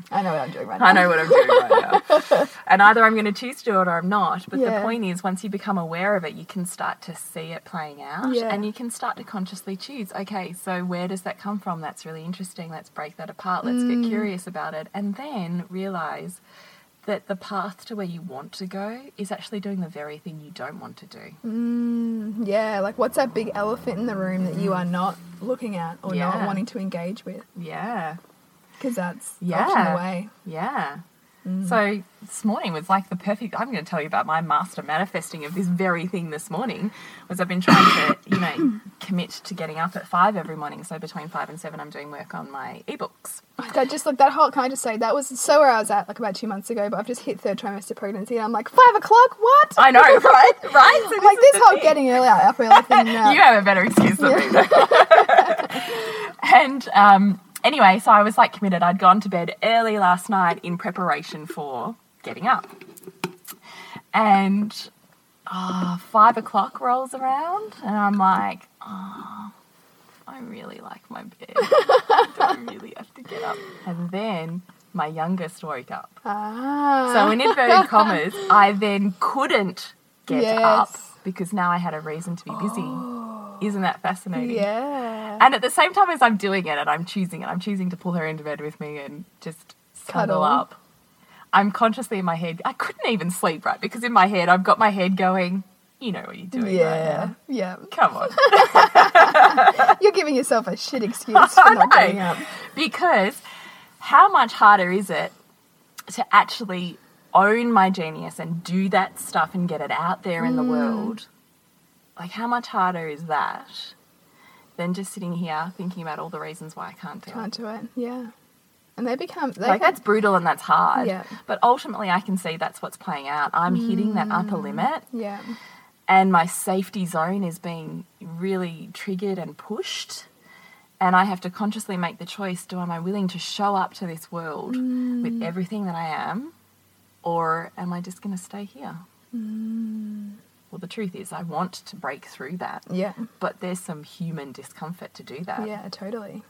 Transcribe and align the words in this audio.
I 0.09 0.21
know 0.21 0.31
what 0.31 0.39
I'm 0.41 0.51
doing 0.51 0.67
right 0.67 0.79
now. 0.79 0.85
I 0.85 0.93
know 0.93 1.09
what 1.09 1.19
I'm 1.19 1.27
doing 1.27 1.47
right 1.47 2.01
now. 2.31 2.47
And 2.67 2.81
either 2.81 3.03
I'm 3.03 3.11
going 3.13 3.25
to 3.25 3.33
choose 3.33 3.57
to 3.57 3.65
do 3.65 3.71
it 3.81 3.87
or 3.87 3.97
I'm 3.97 4.07
not. 4.07 4.45
But 4.49 4.59
the 4.61 4.79
point 4.81 5.03
is, 5.03 5.21
once 5.23 5.43
you 5.43 5.49
become 5.49 5.77
aware 5.77 6.15
of 6.15 6.23
it, 6.23 6.33
you 6.33 6.45
can 6.45 6.65
start 6.65 7.01
to 7.03 7.15
see 7.15 7.51
it 7.51 7.65
playing 7.65 8.01
out. 8.01 8.33
Yeah. 8.33 8.53
And 8.53 8.65
you 8.65 8.71
can 8.71 8.89
start 8.89 9.17
to 9.17 9.23
consciously 9.25 9.75
choose, 9.75 10.13
okay, 10.13 10.53
so 10.53 10.83
where 10.85 11.07
does 11.09 11.23
that 11.23 11.37
come 11.39 11.59
from? 11.59 11.81
That's 11.81 12.05
really 12.05 12.23
interesting. 12.23 12.69
Let's 12.71 12.89
break 12.89 13.17
that 13.17 13.29
apart. 13.29 13.65
Let's 13.65 13.83
Mm. 13.83 14.01
get 14.03 14.09
curious 14.09 14.47
about 14.47 14.73
it. 14.73 14.87
And 14.93 15.15
then 15.15 15.65
realize 15.69 16.39
that 17.05 17.27
the 17.27 17.35
path 17.35 17.85
to 17.85 17.95
where 17.95 18.05
you 18.05 18.21
want 18.21 18.53
to 18.53 18.65
go 18.65 19.01
is 19.17 19.31
actually 19.31 19.59
doing 19.59 19.81
the 19.81 19.89
very 19.89 20.17
thing 20.17 20.39
you 20.39 20.51
don't 20.51 20.79
want 20.79 20.97
to 20.97 21.05
do. 21.05 21.19
Mm, 21.45 22.47
yeah, 22.47 22.79
like 22.79 22.97
what's 22.97 23.15
that 23.17 23.33
big 23.33 23.51
elephant 23.53 23.99
in 23.99 24.05
the 24.05 24.15
room 24.15 24.45
that 24.45 24.55
you 24.55 24.73
are 24.73 24.85
not 24.85 25.17
looking 25.41 25.75
at 25.75 25.97
or 26.01 26.15
Yeah. 26.15 26.29
not 26.29 26.45
wanting 26.45 26.65
to 26.67 26.79
engage 26.79 27.25
with? 27.25 27.43
Yeah. 27.57 28.17
Because 28.77 28.95
that's 28.95 29.35
Yeah. 29.41 29.95
way. 29.95 30.29
Yeah. 31.45 31.65
So 31.65 32.03
this 32.21 32.45
morning 32.45 32.71
was 32.73 32.89
like 32.89 33.09
the 33.09 33.15
perfect. 33.15 33.53
I'm 33.59 33.71
going 33.71 33.83
to 33.83 33.89
tell 33.89 33.99
you 33.99 34.07
about 34.07 34.25
my 34.25 34.41
master 34.41 34.81
manifesting 34.81 35.43
of 35.45 35.53
this 35.55 35.67
very 35.67 36.07
thing 36.07 36.29
this 36.29 36.49
morning. 36.49 36.91
Was 37.27 37.39
I've 37.41 37.47
been 37.47 37.61
trying 37.61 37.83
to, 37.85 38.17
you 38.29 38.39
know, 38.39 38.79
commit 38.99 39.29
to 39.43 39.53
getting 39.53 39.77
up 39.77 39.95
at 39.95 40.07
five 40.07 40.35
every 40.37 40.55
morning. 40.55 40.83
So 40.83 40.97
between 40.99 41.27
five 41.27 41.49
and 41.49 41.59
seven, 41.59 41.79
I'm 41.79 41.89
doing 41.89 42.11
work 42.11 42.33
on 42.33 42.49
my 42.49 42.83
ebooks. 42.87 43.41
That 43.73 43.89
just 43.89 44.05
like 44.05 44.17
that 44.17 44.31
whole. 44.31 44.51
Can 44.51 44.63
I 44.63 44.69
just 44.69 44.81
say 44.81 44.97
that 44.97 45.13
was 45.13 45.27
so 45.39 45.59
where 45.59 45.69
I 45.69 45.79
was 45.79 45.91
at 45.91 46.07
like 46.07 46.19
about 46.19 46.35
two 46.35 46.47
months 46.47 46.69
ago, 46.69 46.89
but 46.89 46.97
I've 46.99 47.07
just 47.07 47.21
hit 47.21 47.39
third 47.39 47.57
trimester 47.57 47.95
pregnancy, 47.95 48.35
and 48.35 48.45
I'm 48.45 48.51
like 48.51 48.69
five 48.69 48.95
o'clock. 48.95 49.37
What? 49.39 49.73
I 49.77 49.91
know, 49.91 49.99
right? 50.01 50.51
Right. 50.73 51.05
So 51.09 51.17
I'm 51.17 51.23
like 51.23 51.39
this 51.39 51.61
whole 51.63 51.73
thing. 51.73 51.83
getting 51.83 52.09
early 52.09 52.27
up 52.27 52.59
early 52.59 52.81
thing. 52.83 53.09
uh, 53.09 53.31
you 53.31 53.41
have 53.41 53.61
a 53.61 53.65
better 53.65 53.83
excuse 53.83 54.17
than 54.17 54.37
me. 54.39 54.59
and 56.53 56.87
um, 56.93 57.39
anyway, 57.63 57.99
so 57.99 58.11
I 58.11 58.23
was 58.23 58.37
like 58.37 58.53
committed. 58.53 58.83
I'd 58.83 58.99
gone 58.99 59.19
to 59.21 59.29
bed 59.29 59.55
early 59.63 59.97
last 59.97 60.29
night 60.29 60.59
in 60.63 60.77
preparation 60.77 61.45
for 61.45 61.95
getting 62.23 62.47
up. 62.47 62.67
And 64.13 64.89
ah, 65.47 65.99
five 66.11 66.37
o'clock 66.37 66.79
rolls 66.79 67.13
around, 67.13 67.73
and 67.83 67.95
I'm 67.97 68.13
like, 68.17 68.67
oh, 68.85 69.51
I 70.27 70.39
really 70.41 70.79
like 70.79 71.09
my 71.09 71.23
bed. 71.23 71.53
I 71.55 72.63
really 72.69 72.93
have 72.97 73.11
to 73.15 73.23
get 73.23 73.41
up? 73.43 73.57
And 73.87 74.11
then 74.11 74.61
my 74.93 75.07
youngest 75.07 75.63
woke 75.63 75.89
up. 75.89 76.19
Ah. 76.23 77.11
So 77.13 77.31
in 77.31 77.41
inverted 77.41 77.89
commas, 77.89 78.33
I 78.51 78.73
then 78.73 79.15
couldn't 79.19 79.93
get 80.27 80.43
Yes. 80.43 80.61
up 80.63 80.95
because 81.23 81.51
now 81.53 81.71
I 81.71 81.77
had 81.77 81.93
a 81.95 81.99
reason 81.99 82.35
to 82.35 82.43
be 82.45 82.51
busy. 82.61 82.87
Isn't 83.67 83.81
that 83.81 84.01
fascinating? 84.01 84.55
yeah. 84.57 85.22
And 85.41 85.53
at 85.53 85.61
the 85.61 85.69
same 85.69 85.93
time 85.93 86.09
as 86.09 86.21
I'm 86.21 86.37
doing 86.37 86.65
it 86.65 86.77
and 86.77 86.89
I'm 86.89 87.05
choosing 87.05 87.41
it, 87.41 87.45
I'm 87.45 87.59
choosing 87.59 87.89
to 87.91 87.97
pull 87.97 88.13
her 88.13 88.25
into 88.25 88.43
bed 88.43 88.61
with 88.61 88.79
me 88.79 88.97
and 88.97 89.25
just 89.41 89.75
cuddle 90.07 90.41
Cuddle. 90.41 90.43
up. 90.43 90.75
I'm 91.51 91.71
consciously 91.71 92.19
in 92.19 92.25
my 92.25 92.35
head. 92.35 92.61
I 92.65 92.73
couldn't 92.73 93.07
even 93.11 93.29
sleep 93.29 93.65
right 93.65 93.79
because 93.79 94.03
in 94.03 94.11
my 94.11 94.25
head 94.25 94.49
I've 94.49 94.63
got 94.63 94.79
my 94.79 94.89
head 94.89 95.15
going. 95.15 95.63
You 95.99 96.11
know 96.11 96.23
what 96.23 96.37
you're 96.37 96.47
doing 96.47 96.65
right 96.65 96.73
yeah. 96.73 97.25
now. 97.25 97.35
Yeah. 97.47 97.75
Come 97.91 98.17
on. 98.17 99.97
You're 100.01 100.11
giving 100.11 100.35
yourself 100.35 100.67
a 100.67 100.75
shit 100.75 101.01
excuse 101.01 101.53
for 101.53 101.63
not 101.75 101.91
getting 101.91 102.19
up. 102.19 102.37
because 102.75 103.41
how 103.99 104.27
much 104.27 104.51
harder 104.51 104.91
is 104.91 105.09
it 105.09 105.31
to 106.07 106.25
actually 106.35 106.97
own 107.33 107.71
my 107.71 107.89
genius 107.89 108.37
and 108.37 108.61
do 108.65 108.89
that 108.89 109.17
stuff 109.17 109.55
and 109.55 109.69
get 109.69 109.79
it 109.79 109.91
out 109.91 110.23
there 110.23 110.43
in 110.43 110.57
the 110.57 110.63
mm. 110.63 110.71
world? 110.71 111.27
Like, 112.19 112.31
how 112.31 112.47
much 112.47 112.67
harder 112.67 113.07
is 113.07 113.25
that 113.25 113.92
than 114.77 114.93
just 114.93 115.13
sitting 115.13 115.33
here 115.33 115.73
thinking 115.77 116.01
about 116.01 116.19
all 116.19 116.29
the 116.29 116.39
reasons 116.39 116.75
why 116.75 116.89
I 116.89 116.93
can't 116.93 117.23
do 117.23 117.31
it? 117.31 117.33
Can't 117.33 117.53
do 117.53 117.67
it. 117.67 117.81
Yeah. 117.95 118.27
And 118.97 119.07
they 119.07 119.15
become 119.15 119.51
they 119.51 119.67
Like, 119.67 119.81
can- 119.81 119.91
that's 119.91 119.99
brutal 119.99 120.35
and 120.35 120.45
that's 120.45 120.61
hard. 120.61 121.07
Yeah. 121.07 121.23
But 121.47 121.59
ultimately, 121.63 122.09
I 122.09 122.19
can 122.19 122.37
see 122.37 122.57
that's 122.57 122.81
what's 122.81 122.97
playing 122.97 123.27
out. 123.27 123.49
I'm 123.53 123.75
hitting 123.75 124.13
that 124.13 124.29
upper 124.29 124.57
mm. 124.57 124.63
limit, 124.63 125.03
yeah. 125.11 125.41
and 126.07 126.31
my 126.31 126.45
safety 126.45 127.05
zone 127.05 127.43
is 127.43 127.57
being 127.57 128.05
really 128.21 128.89
triggered 128.93 129.39
and 129.39 129.57
pushed. 129.57 130.25
And 130.99 131.15
I 131.15 131.25
have 131.25 131.41
to 131.41 131.49
consciously 131.49 131.97
make 131.97 132.17
the 132.17 132.25
choice 132.25 132.65
do 132.65 132.79
am 132.79 132.91
I 132.91 132.99
willing 132.99 133.27
to 133.29 133.39
show 133.39 133.75
up 133.75 133.93
to 133.95 134.07
this 134.07 134.31
world 134.31 134.75
with 134.75 135.33
mm. 135.33 135.43
everything 135.43 135.85
that 135.85 135.95
I 135.95 136.07
am, 136.07 136.53
or 137.23 137.71
am 137.77 137.91
I 137.91 137.99
just 137.99 138.21
going 138.21 138.35
to 138.35 138.41
stay 138.41 138.63
here? 138.63 138.95
Mm. 139.35 140.33
Well, 140.73 140.79
the 140.79 140.87
truth 140.87 141.13
is, 141.13 141.31
I 141.31 141.43
want 141.43 141.73
to 141.73 141.95
break 141.95 142.25
through 142.25 142.57
that, 142.57 142.81
Yeah. 142.89 143.13
but 143.39 143.59
there's 143.59 143.77
some 143.79 144.01
human 144.03 144.51
discomfort 144.51 145.13
to 145.13 145.21
do 145.21 145.41
that, 145.43 145.67
Yeah, 145.67 145.87
totally. 145.91 146.41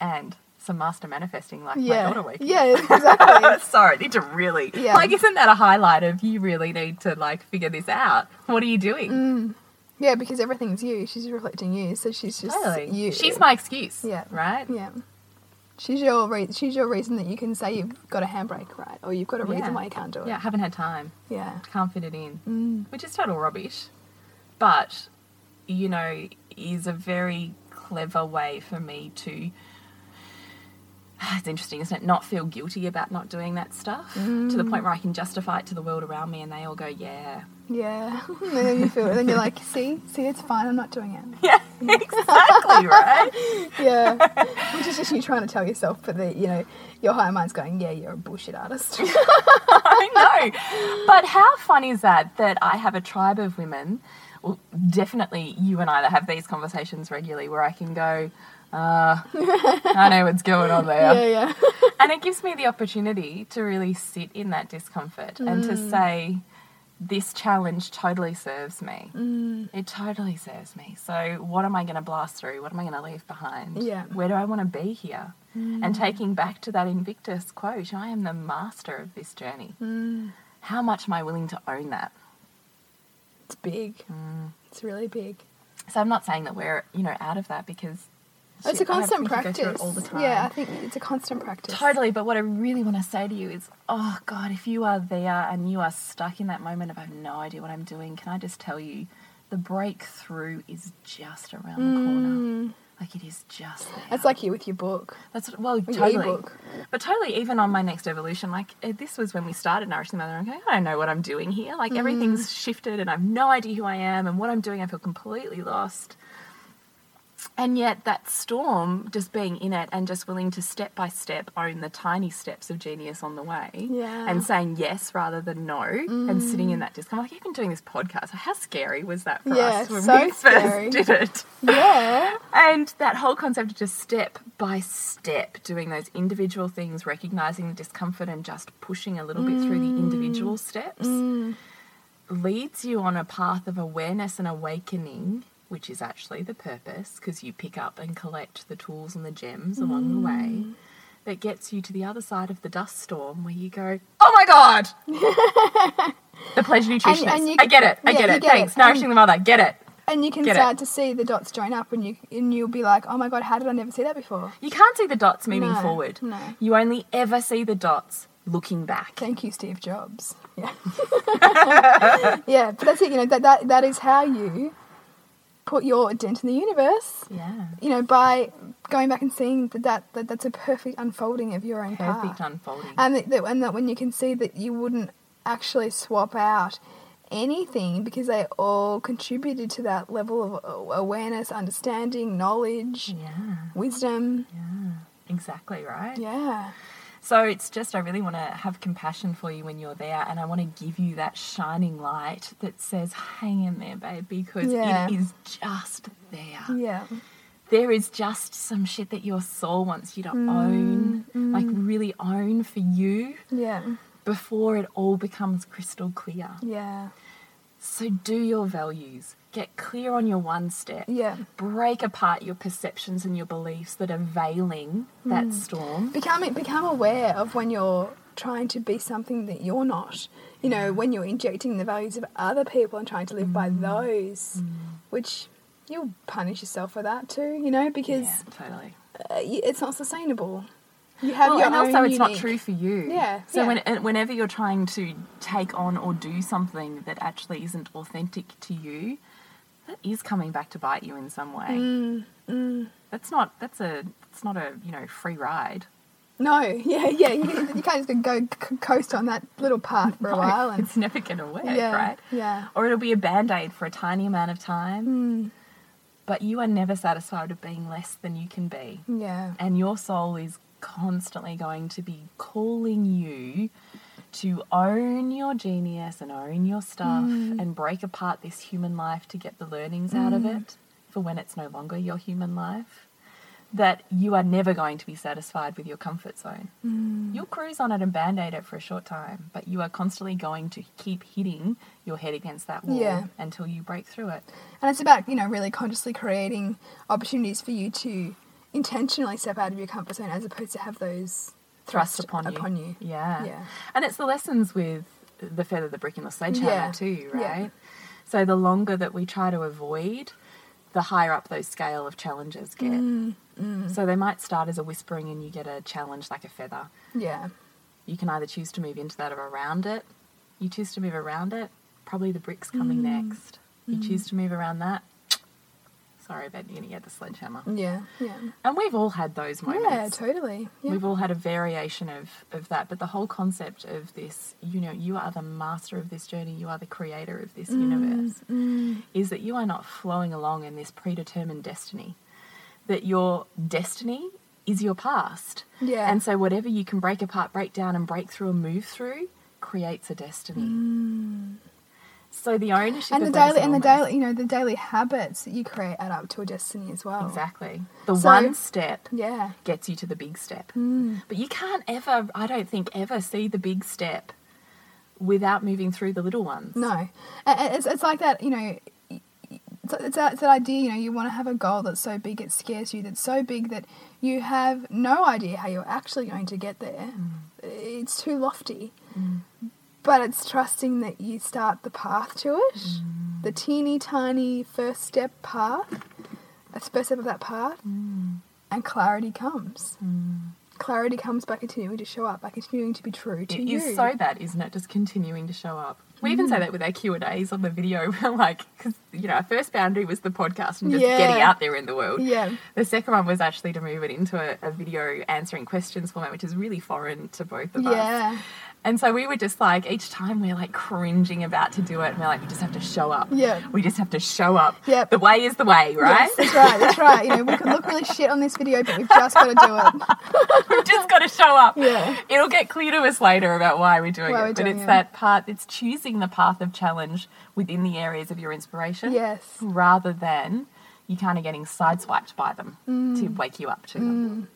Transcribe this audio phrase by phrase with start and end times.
[0.00, 2.04] and some master manifesting like Yeah.
[2.04, 3.58] my daughter waking Yeah, exactly.
[3.68, 4.70] Sorry, I need to really.
[4.72, 4.94] Yeah.
[4.94, 8.28] Like, isn't that a highlight of you really need to like figure this out?
[8.46, 9.10] What are you doing?
[9.10, 9.54] Mm.
[9.98, 11.04] yeah, because everything's you.
[11.04, 12.88] She's reflecting you, so she's just Totally.
[12.90, 13.10] you.
[13.10, 14.04] She's my excuse.
[14.04, 14.26] Yeah.
[14.30, 14.66] Right.
[14.70, 14.90] Yeah.
[15.78, 18.98] She's your re- she's your reason that you can say you've got a handbrake, right?
[19.02, 19.58] Or you've got a Yeah.
[19.58, 20.28] reason why you can't do it.
[20.28, 20.38] Yeah.
[20.38, 21.12] Haven't had time.
[21.28, 21.58] Yeah.
[21.72, 22.40] Can't fit it in.
[22.48, 22.90] Mm.
[22.92, 23.88] Which is total rubbish,
[24.58, 25.08] but
[25.66, 29.50] you know is a very clever way for me to.
[31.38, 32.02] It's interesting, isn't it?
[32.04, 35.60] Not feel guilty about not doing that stuff to the point where I can justify
[35.60, 38.20] it to the world around me, and they all go, "Yeah, Yeah.
[38.42, 40.90] and then you feel it and then you're like, see, see, it's fine, I'm not
[40.90, 41.38] doing it.
[41.42, 43.30] yeah." exactly, right?
[43.80, 44.14] Yeah.
[44.76, 46.64] Which is just you trying to tell yourself, but the you know
[47.02, 48.96] your higher mind's going, yeah, you're a bullshit artist.
[49.00, 51.04] I know.
[51.06, 54.00] But how fun is that that I have a tribe of women,
[54.42, 58.30] well, definitely you and I that have these conversations regularly where I can go,
[58.72, 61.14] uh, I know what's going on there.
[61.14, 61.52] yeah, yeah.
[62.00, 65.90] And it gives me the opportunity to really sit in that discomfort and to Mm.
[65.90, 66.38] say,
[66.98, 69.10] this challenge totally serves me.
[69.14, 69.68] Mm.
[69.74, 70.96] It totally serves me.
[70.98, 72.62] So, what am I going to blast through?
[72.62, 73.82] What am I going to leave behind?
[73.82, 74.04] Yeah.
[74.04, 74.14] Mm.
[74.14, 75.34] Where do I want to be here?
[75.58, 79.74] And taking back to that Invictus quote, I am the master of this journey.
[79.80, 80.32] Mm.
[80.60, 82.12] How much am I willing to own that?
[83.46, 84.04] It's big.
[84.12, 84.52] Mm.
[84.66, 85.36] It's really big.
[85.88, 88.08] So, I'm not saying that we're, you know, out of that because
[88.64, 89.80] It's shit, a I have- constant we could go through practice.
[89.82, 90.20] all the time.
[90.20, 91.74] Yeah, I think it's a constant practice.
[91.78, 94.84] Totally, but what I really want to say to you is, oh God, if you
[94.84, 97.70] are there and you are stuck in that moment of I have no idea what
[97.70, 99.06] I'm doing, can I just tell you,
[99.50, 102.74] the breakthrough is just around the corner.
[102.98, 104.04] Like it is just there.
[104.08, 104.14] Mm.
[104.14, 105.18] It's like you with your book.
[105.34, 106.42] That's well, your totally.
[106.90, 110.18] But totally, even on my next evolution, like eh, this was when we started Nourishing
[110.18, 110.38] the Mother.
[110.38, 111.76] I'm going, I don't know what I'm doing here.
[111.76, 114.80] Like everything's shifted, and I have no idea who I am and what I'm doing.
[114.80, 116.16] I feel completely lost.
[117.58, 121.50] And yet, that storm, just being in it and just willing to step by step
[121.56, 124.26] own the tiny steps of genius on the way, Yeah.
[124.28, 127.30] and saying yes rather than no, and sitting in that discomfort.
[127.30, 130.30] Like even doing this podcast, how scary was that for Yeah, us when so we
[130.32, 130.90] scary.
[130.90, 131.44] first did it?
[131.62, 132.36] Yeah.
[132.52, 137.74] And that whole concept of just step by step doing those individual things, recognizing the
[137.74, 140.58] discomfort and just pushing a little bit through the individual mm.
[140.58, 141.08] steps
[142.28, 147.42] leads you on a path of awareness and awakening, which is actually the purpose because
[147.42, 150.32] you pick up and collect the tools and the gems along the way.
[150.64, 150.74] Mm.
[151.24, 154.32] That gets you to the other side of the dust storm where you go, oh
[154.36, 154.88] my god!
[156.54, 157.26] the pleasure nutritionist.
[157.26, 157.98] and you- I get it.
[158.04, 158.42] I yeah, get it.
[158.42, 158.72] get Thanks.
[158.74, 158.78] it.
[158.78, 159.36] Nourishing the mother.
[159.38, 159.74] Get it.
[160.08, 160.60] And you can Get it.
[160.60, 163.28] start to see the dots join up, and you and you'll be like, "Oh my
[163.28, 165.80] god, how did I never see that before?" You can't see the dots moving No,
[165.82, 166.20] forward.
[166.22, 166.38] no.
[166.60, 169.14] You only ever see the dots looking back.
[169.16, 170.36] Thank you, Steve Jobs.
[170.56, 170.70] Yeah,
[172.46, 173.10] yeah, but that's it.
[173.10, 174.72] You know that that that is how you
[175.66, 177.24] put your dent in the universe.
[177.30, 177.66] Yeah.
[177.82, 178.50] You know, by
[178.88, 182.38] going back and seeing that, that, that that's a perfect unfolding of your own Perfect
[182.38, 182.40] path.
[182.52, 182.90] unfolding.
[182.96, 185.10] and that, that, and that when you can see that you wouldn't
[185.44, 186.78] actually swap out
[187.32, 193.56] anything because they all contributed to that level of awareness, understanding, knowledge, yeah.
[193.74, 194.46] wisdom.
[195.28, 196.16] Exactly right.
[196.16, 196.70] Yeah.
[197.26, 200.38] So it's just I really want to have compassion for you when you're there, and
[200.38, 204.72] I want to give you that shining light that says, "Hang in there, babe," because
[204.72, 205.08] Yeah.
[205.08, 206.64] it is just there.
[206.72, 207.08] Yeah.
[207.70, 212.14] There is just some shit that your soul wants you to Mm, own, like really
[212.20, 213.82] own for you, Yeah.
[214.24, 216.50] before it all becomes crystal clear.
[216.62, 217.08] Yeah.
[217.76, 219.34] So do your values.
[219.56, 221.06] Get clear on your one step.
[221.08, 221.36] Yeah.
[221.56, 225.30] Break apart your perceptions and your beliefs that are veiling Mm.
[225.30, 226.10] that storm.
[226.10, 230.28] Become become aware of when you're trying to be something that you're not.
[230.60, 233.52] You know, when you're injecting the values of other people and trying to live Mm.
[233.54, 234.62] by those,
[235.08, 235.48] which
[235.88, 237.54] you'll punish yourself for that too.
[237.54, 238.94] You know, because Yeah, totally.
[239.30, 240.66] uh, it's not sustainable.
[241.22, 243.08] You have Well, your and own also it's not true for you.
[243.10, 243.66] Yeah, So yeah.
[243.68, 248.74] when whenever you're trying to take on or do something that actually isn't authentic to
[248.74, 249.16] you,
[249.86, 252.24] that is coming back to bite you in some way.
[252.48, 253.58] Mm, That's not.
[253.60, 254.04] That's a.
[254.32, 255.86] It's not a you know free ride.
[256.38, 257.32] No, yeah, yeah.
[257.32, 258.46] You, you can't just go
[258.80, 261.92] coast on that little path for a while and it's never going to work, yeah,
[261.94, 262.18] right?
[262.30, 262.68] yeah.
[262.74, 265.06] Or it'll be a band aid for a tiny amount of time.
[265.06, 265.50] Mm,
[266.26, 269.00] But you are never satisfied with being less than you can be.
[269.08, 269.54] yeah.
[269.58, 273.70] And your soul is constantly going to be calling you
[274.42, 277.60] to own your genius and own your stuff Mm.
[277.60, 280.76] and break apart this human life to get the learnings out of it
[281.10, 283.06] for when it's no longer your human life.
[283.74, 286.68] That you are never going to be satisfied with your comfort zone.
[286.86, 287.34] Mm.
[287.34, 289.88] You'll cruise on it and band aid it for a short time, but you are
[289.88, 293.24] constantly going to keep hitting your head against that wall Yeah.
[293.38, 294.44] until you break through it.
[294.80, 296.78] And it's about, you know, really consciously creating
[297.10, 298.36] opportunities for you to
[298.72, 301.52] intentionally step out of your comfort zone as opposed to have those
[301.86, 302.50] thrust upon you.
[302.56, 302.96] upon you.
[303.00, 303.44] Yeah.
[303.44, 303.64] Yeah.
[303.94, 305.04] And it's the lessons with
[305.38, 306.92] the feather, the brick, and the sledgehammer Yeah.
[306.92, 307.40] too, Yeah.
[307.40, 307.70] right?
[308.24, 310.32] So the longer that we try to avoid,
[310.92, 312.90] the higher up those scale of challenges get.
[312.92, 313.34] Mm,
[313.90, 316.88] So they might start as a whispering and you get a challenge like a feather.
[317.14, 317.48] Yeah.
[318.04, 320.04] You can either choose to move into that or around it.
[320.58, 321.70] You choose to move around it,
[322.04, 323.28] probably the brick's coming Mm.
[323.28, 323.58] next.
[323.86, 325.02] You choose to move around that,
[326.26, 327.62] Sorry, but you had the sledgehammer.
[327.72, 328.36] Yeah, yeah.
[328.64, 330.18] And we've all had those moments.
[330.20, 330.68] Yeah, totally.
[330.82, 330.90] Yeah.
[330.90, 334.80] We've all had a variation of, of that, but the whole concept of this, you
[334.80, 337.80] know, you are the master of this journey, you are the creator of this mm,
[337.80, 339.02] universe, mm.
[339.14, 342.16] is that you are not flowing along in this predetermined destiny.
[342.88, 344.30] That your destiny
[344.66, 345.64] is your past.
[345.80, 346.10] Yeah.
[346.10, 349.28] And so whatever you can break apart, break down, and break through and move through
[349.60, 350.62] creates a destiny.
[350.62, 351.56] Mm.
[352.38, 354.44] So the ownership and the of that is daily and the daily you know the
[354.44, 357.26] daily habits that you create add up to a destiny as well.
[357.26, 357.82] Exactly.
[358.06, 359.50] The So- one step Yeah.
[359.64, 360.70] gets you to the big step.
[360.76, 361.22] Mm.
[361.28, 364.32] But you can't ever, I don't think, ever see the big step
[365.18, 366.76] without moving through the little ones.
[366.76, 367.08] No,
[367.46, 368.42] it's it's like that.
[368.42, 368.78] You know,
[369.10, 370.80] it's, it's, that, it's that idea.
[370.82, 373.02] You know, you want to have a goal that's so big it scares you.
[373.02, 373.86] That's so big that
[374.20, 377.08] you have no idea how you're actually going to get there.
[377.62, 378.92] It's too lofty.
[380.06, 383.42] But it's trusting that you start the path to it, mm.
[383.42, 386.00] the teeny tiny first step path,
[386.72, 388.36] a first step of that path, mm.
[388.70, 389.98] and clarity comes.
[390.02, 390.50] Mm.
[390.78, 393.78] Clarity comes by continuing to show up, by continuing to be true to It you.
[393.78, 394.72] is so that, isn't it?
[394.74, 396.00] Just continuing to show up.
[396.22, 396.50] We even Mm.
[396.50, 398.12] say that with our Q and A's on the video.
[398.22, 401.16] We're like, because you know, our first boundary was the podcast and just Yeah.
[401.18, 402.20] getting out there in the world.
[402.22, 402.50] Yeah.
[402.74, 406.30] The second one was actually to move it into a, a video answering questions format,
[406.30, 408.38] which is really foreign to both of us.
[408.86, 408.90] Yeah.
[408.90, 412.10] And so we were just like, each time we're like cringing about to do it,
[412.10, 413.28] and we're like, we just have to show up.
[413.32, 413.60] Yeah.
[413.72, 414.76] We just have to show up.
[414.86, 415.10] Yep.
[415.10, 416.30] The way is the way, right?
[416.36, 416.80] Yes, that's right.
[416.80, 417.24] That's right.
[417.26, 419.66] You know, we can look really shit on this video, but we've just got to
[419.66, 420.18] do it.
[420.70, 421.76] We've just got to show up.
[421.76, 422.16] Yeah.
[422.28, 424.48] It'll get clear to us later about why we're doing Why it.
[424.48, 424.86] we're but it's it.
[424.86, 429.12] that part, it's choosing the path of challenge within the areas of your inspiration.
[429.12, 429.42] Yes.
[429.60, 430.66] Rather than
[431.06, 433.18] you kind of getting sideswiped by them Mm.
[433.20, 434.48] to wake you up to them.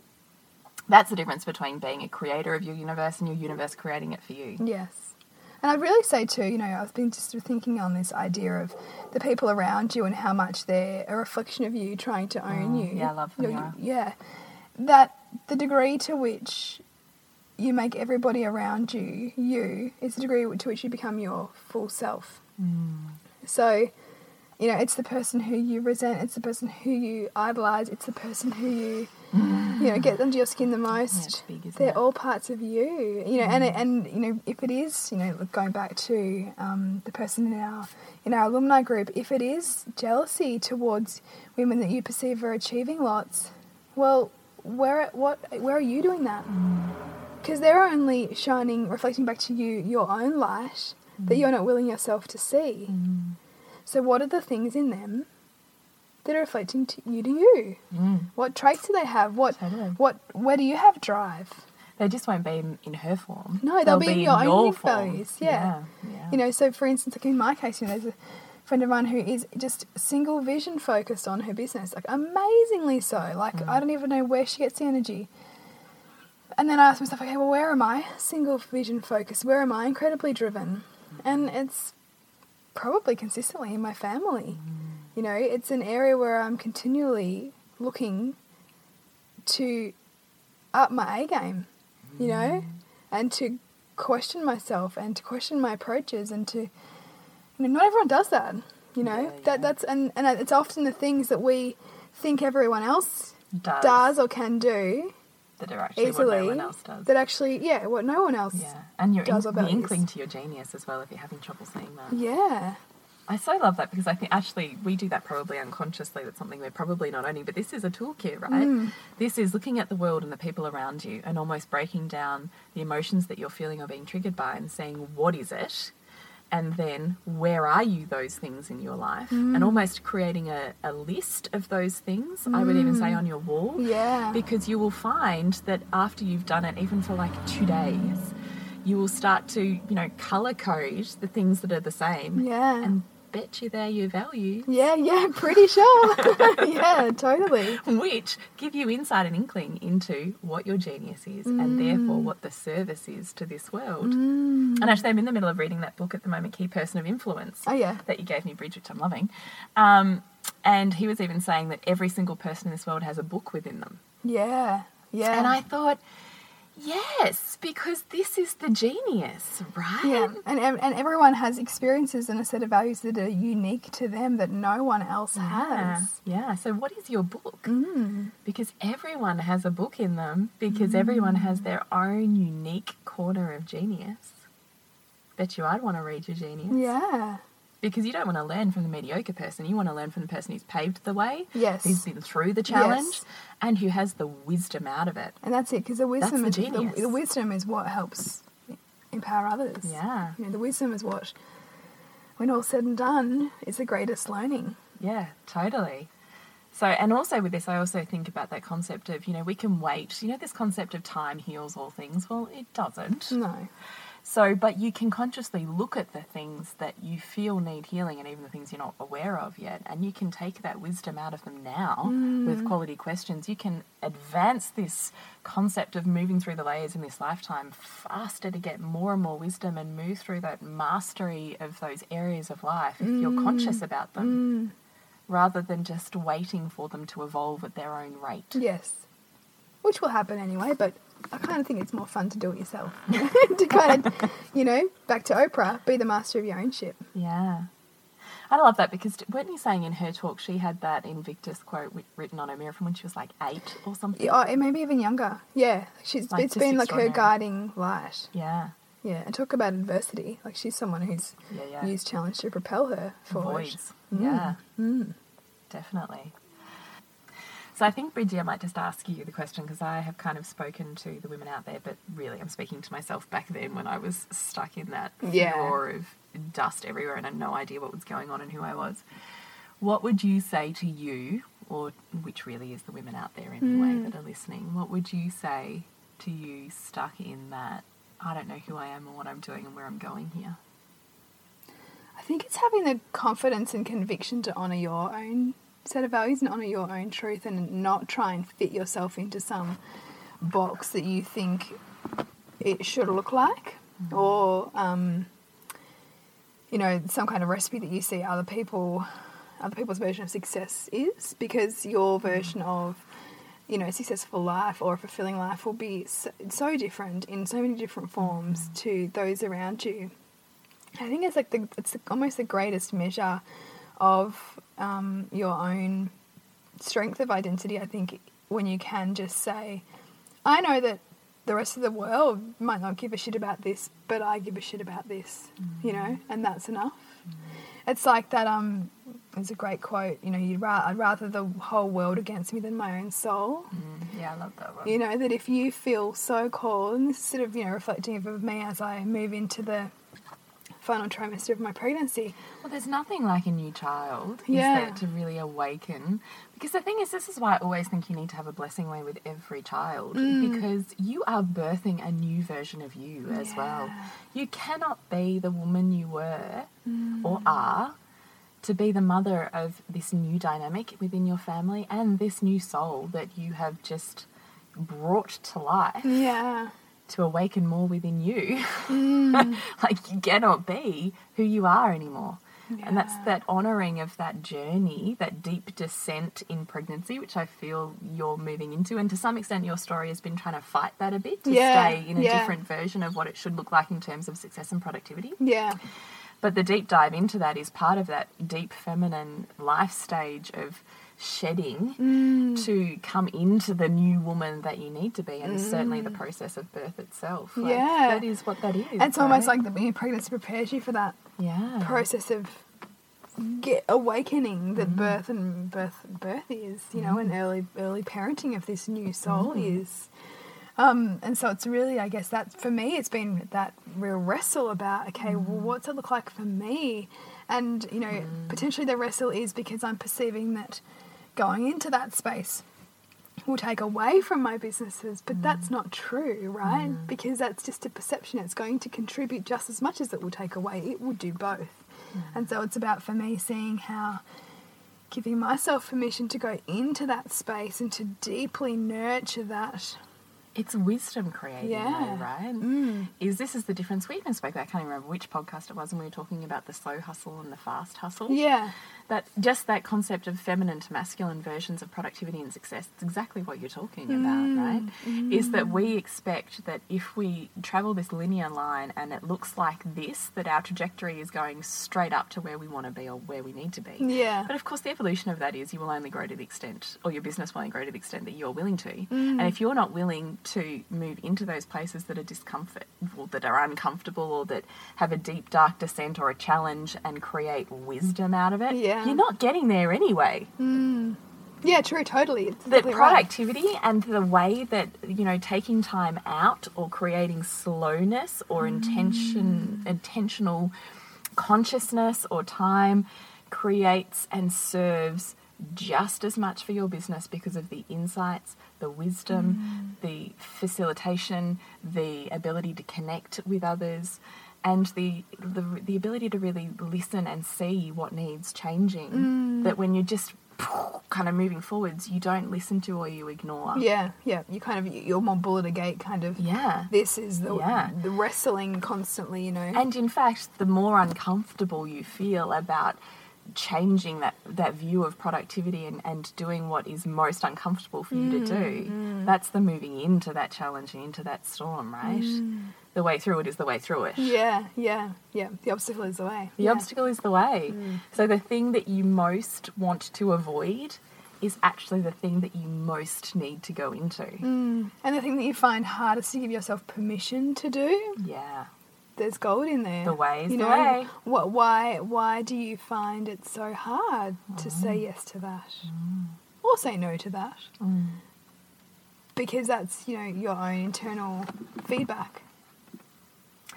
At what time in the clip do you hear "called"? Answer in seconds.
346.50-346.96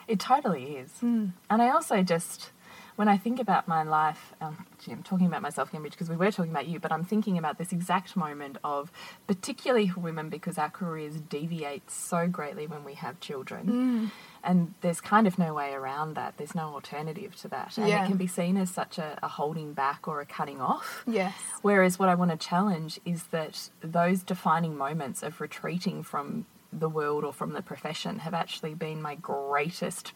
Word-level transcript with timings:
It 0.08 0.20
totally 0.20 0.78
is. 0.78 0.92
And 1.02 1.34
I 1.50 1.70
also 1.70 2.02
just, 2.04 2.52
when 2.96 3.08
I 3.08 3.18
think 3.18 3.40
about 3.40 3.68
my 3.68 3.84
life, 3.84 4.34
um, 4.42 4.66
gee, 4.84 4.92
I'm 4.92 5.04
talking 5.04 5.26
about 5.28 5.42
myself, 5.42 5.72
Cambridge, 5.72 5.94
because 5.94 6.10
we 6.10 6.16
were 6.16 6.32
talking 6.32 6.52
about 6.52 6.68
you, 6.68 6.80
but 6.80 6.92
I'm 6.92 7.04
thinking 7.04 7.38
about 7.38 7.58
this 7.58 7.72
exact 7.72 8.16
moment 8.16 8.58
of, 8.64 8.92
particularly 9.28 9.88
for 9.88 10.00
women, 10.02 10.30
because 10.30 10.58
our 10.58 10.70
careers 10.70 11.16
deviate 11.22 11.90
so 11.90 12.28
greatly 12.28 12.68
when 12.68 12.84
we 12.84 12.94
have 12.96 13.20
children. 13.20 14.12
And 14.44 14.74
there's 14.82 15.00
kind 15.00 15.26
of 15.26 15.40
no 15.40 15.54
way 15.54 15.72
around 15.72 16.16
that. 16.16 16.36
There's 16.38 16.54
no 16.54 16.74
alternative 16.74 17.34
to 17.38 17.48
that. 17.48 17.78
And 17.78 17.88
Yeah. 17.88 18.04
it 18.04 18.08
can 18.08 18.18
be 18.18 18.28
seen 18.28 18.58
as 18.58 18.70
such 18.70 18.98
a, 18.98 19.18
a 19.24 19.30
holding 19.30 19.72
back 19.74 20.06
or 20.08 20.20
a 20.20 20.26
cutting 20.26 20.60
off. 20.60 21.04
Yes. 21.08 21.34
Whereas 21.62 21.98
what 21.98 22.10
I 22.10 22.16
want 22.16 22.32
to 22.32 22.38
challenge 22.38 23.00
is 23.06 23.24
that 23.28 23.70
those 23.82 24.22
defining 24.22 24.76
moments 24.78 25.24
of 25.24 25.40
retreating 25.40 26.04
from 26.04 26.46
the 26.80 26.90
world 26.90 27.24
or 27.24 27.34
from 27.34 27.54
the 27.54 27.62
profession 27.62 28.20
have 28.20 28.34
actually 28.34 28.74
been 28.74 29.02
my 29.02 29.16
greatest 29.16 30.14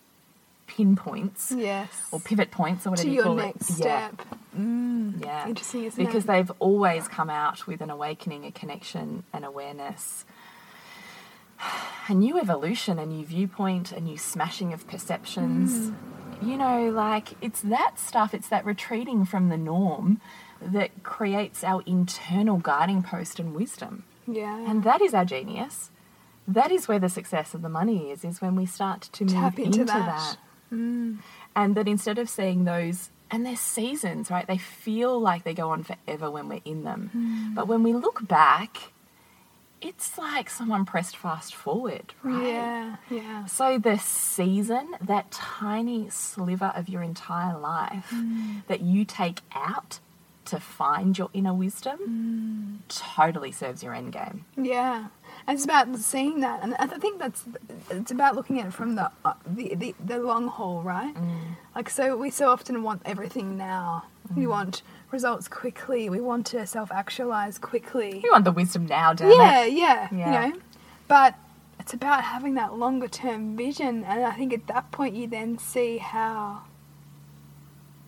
pinpoints 0.68 1.52
Yes. 1.56 1.88
or 2.12 2.20
pivot 2.20 2.52
points 2.52 2.86
or 2.86 2.90
whatever 2.92 3.06
to 3.08 3.10
you 3.10 3.16
your 3.16 3.24
call 3.24 3.36
next 3.36 3.70
it. 3.70 3.80
Yeah. 3.86 4.10
step. 4.10 4.26
Mm. 4.58 5.24
Yeah. 5.24 5.48
Interesting, 5.48 5.84
isn't 5.86 6.06
because 6.06 6.26
it? 6.26 6.28
they've 6.28 6.52
always 6.60 7.08
come 7.08 7.30
out 7.30 7.68
with 7.68 7.80
an 7.82 7.90
awakening, 7.90 8.46
a 8.46 8.52
connection, 8.52 9.24
an 9.32 9.44
awareness, 9.46 10.26
a 12.10 12.14
new 12.14 12.38
evolution, 12.40 13.00
a 13.00 13.06
new 13.06 13.26
viewpoint, 13.26 13.92
a 13.92 14.00
new 14.00 14.18
smashing 14.18 14.74
of 14.74 14.88
perceptions. 14.88 15.90
Mm. 15.92 15.96
You 16.48 16.58
know, 16.58 16.90
like 16.92 17.30
it's 17.42 17.62
that 17.62 17.98
stuff, 17.98 18.34
it's 18.34 18.50
that 18.50 18.64
retreating 18.66 19.26
from 19.26 19.50
the 19.50 19.58
norm 19.58 20.22
that 20.62 21.04
creates 21.04 21.64
our 21.64 21.82
internal 21.86 22.58
guiding 22.58 23.02
post 23.04 23.40
and 23.40 23.56
wisdom. 23.56 24.04
Yeah. 24.28 24.70
And 24.70 24.84
that 24.84 25.02
is 25.02 25.14
our 25.14 25.26
genius. 25.26 25.90
That 26.48 26.72
is 26.72 26.88
where 26.88 27.00
the 27.00 27.10
success 27.10 27.54
of 27.54 27.62
the 27.62 27.70
money 27.70 28.12
is, 28.12 28.24
is 28.24 28.42
when 28.42 28.56
we 28.56 28.66
start 28.66 29.02
to 29.14 29.26
move 29.26 29.34
Tap 29.34 29.60
into 29.60 29.82
into, 29.82 29.94
that. 29.94 30.38
Mm. 30.72 31.18
And 31.56 31.76
that 31.76 31.88
instead 31.88 32.18
of 32.20 32.30
seeing 32.30 32.64
those, 32.64 33.10
and 33.30 33.46
there's 33.46 33.60
seasons, 33.60 34.32
right? 34.32 34.48
They 34.48 34.58
feel 34.58 35.20
like 35.20 35.44
they 35.44 35.54
go 35.54 35.72
on 35.72 35.84
forever 35.84 36.32
when 36.32 36.48
we're 36.48 36.62
in 36.64 36.84
them. 36.84 37.12
Mm. 37.16 37.56
But 37.56 37.68
when 37.68 37.84
we 37.84 37.94
look 37.94 38.26
back, 38.28 38.94
it's 39.82 40.18
like 40.18 40.50
someone 40.50 40.86
pressed 40.86 41.18
fast 41.18 41.54
forward, 41.54 42.14
right? 42.24 42.48
Yeah. 42.48 42.96
Yeah. 43.10 43.46
So 43.46 43.78
the 43.78 43.98
season, 43.98 44.96
that 45.02 45.30
tiny 45.32 46.10
sliver 46.10 46.72
of 46.76 46.90
your 46.90 47.02
entire 47.04 47.58
life 47.60 48.10
Mm. 48.14 48.66
that 48.68 48.82
you 48.82 49.06
take 49.06 49.42
out 49.54 50.00
to 50.48 50.60
find 50.60 51.18
your 51.18 51.30
inner 51.34 51.54
wisdom, 51.54 51.98
Mm. 52.88 53.16
totally 53.16 53.52
serves 53.52 53.82
your 53.84 53.94
end 53.94 54.12
game. 54.14 54.46
Yeah, 54.56 55.08
and 55.46 55.56
it's 55.56 55.66
about 55.66 55.96
seeing 55.98 56.40
that, 56.42 56.62
and 56.64 56.76
I 56.80 56.86
think 56.88 57.20
that's 57.20 57.46
it's 57.90 58.12
about 58.12 58.36
looking 58.36 58.60
at 58.60 58.68
it 58.68 58.74
from 58.74 58.96
the 58.96 59.12
uh, 59.26 59.34
the, 59.46 59.76
the 59.76 59.96
the 60.04 60.18
long 60.20 60.48
haul, 60.48 60.82
right? 60.84 61.16
Like 61.76 61.90
so, 61.90 62.18
we 62.18 62.30
so 62.30 62.50
often 62.50 62.84
want 62.84 63.02
everything 63.06 63.58
now. 63.58 64.04
We 64.36 64.46
want 64.48 64.82
results 65.12 65.48
quickly. 65.48 66.10
We 66.10 66.20
want 66.20 66.46
to 66.48 66.66
self 66.68 66.92
actualize 66.92 67.58
quickly. 67.58 68.20
We 68.24 68.30
want 68.30 68.44
the 68.46 68.52
wisdom 68.52 68.86
now, 68.86 69.14
damn 69.14 69.32
Yeah, 69.32 69.62
it. 69.64 69.74
yeah, 69.74 70.08
Yeah. 70.12 70.26
you 70.26 70.32
know, 70.52 70.58
but 71.08 71.36
it's 71.80 71.94
about 71.94 72.24
having 72.24 72.56
that 72.56 72.74
longer 72.78 73.08
term 73.08 73.56
vision, 73.56 74.04
and 74.04 74.26
I 74.26 74.32
think 74.32 74.52
at 74.54 74.68
that 74.68 74.92
point 74.92 75.16
you 75.16 75.28
then 75.28 75.58
see 75.58 75.98
how 76.00 76.64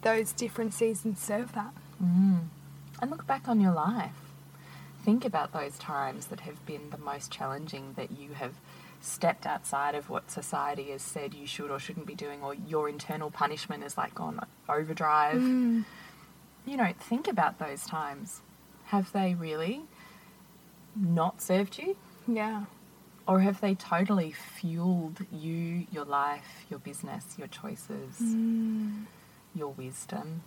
those 0.01 0.31
different 0.31 0.73
seasons 0.73 1.19
serve 1.19 1.53
that. 1.53 1.73
Mm. 2.03 2.47
And 3.01 3.11
look 3.11 3.25
back 3.27 3.47
on 3.47 3.59
your 3.61 3.73
life. 3.73 4.11
Think 5.03 5.23
about 5.25 5.53
those 5.53 5.77
times 5.77 6.27
that 6.27 6.41
have 6.41 6.65
been 6.65 6.89
the 6.89 6.97
most 6.97 7.31
challenging 7.31 7.93
that 7.95 8.11
you 8.11 8.33
have 8.33 8.53
stepped 9.01 9.45
outside 9.45 9.95
of 9.95 10.09
what 10.09 10.29
society 10.29 10.91
has 10.91 11.01
said 11.01 11.33
you 11.33 11.47
should 11.47 11.71
or 11.71 11.79
shouldn't 11.79 12.05
be 12.05 12.15
doing, 12.15 12.41
or 12.43 12.53
your 12.53 12.89
internal 12.89 13.31
punishment 13.31 13.83
has 13.83 13.97
like 13.97 14.13
gone 14.13 14.45
overdrive. 14.67 15.37
Mm. 15.37 15.85
You 16.65 16.77
know, 16.77 16.91
think 16.99 17.27
about 17.27 17.59
those 17.59 17.85
times. 17.85 18.41
Have 18.87 19.11
they 19.13 19.35
really 19.35 19.83
not 20.95 21.41
served 21.41 21.77
you? 21.77 21.95
Yeah, 22.27 22.65
Or 23.25 23.39
have 23.39 23.61
they 23.61 23.75
totally 23.75 24.31
fueled 24.31 25.19
you, 25.31 25.85
your 25.91 26.05
life, 26.05 26.65
your 26.69 26.79
business, 26.79 27.25
your 27.37 27.47
choices, 27.47 28.19
mm. 28.21 29.05
your 29.55 29.69
wisdom? 29.69 30.41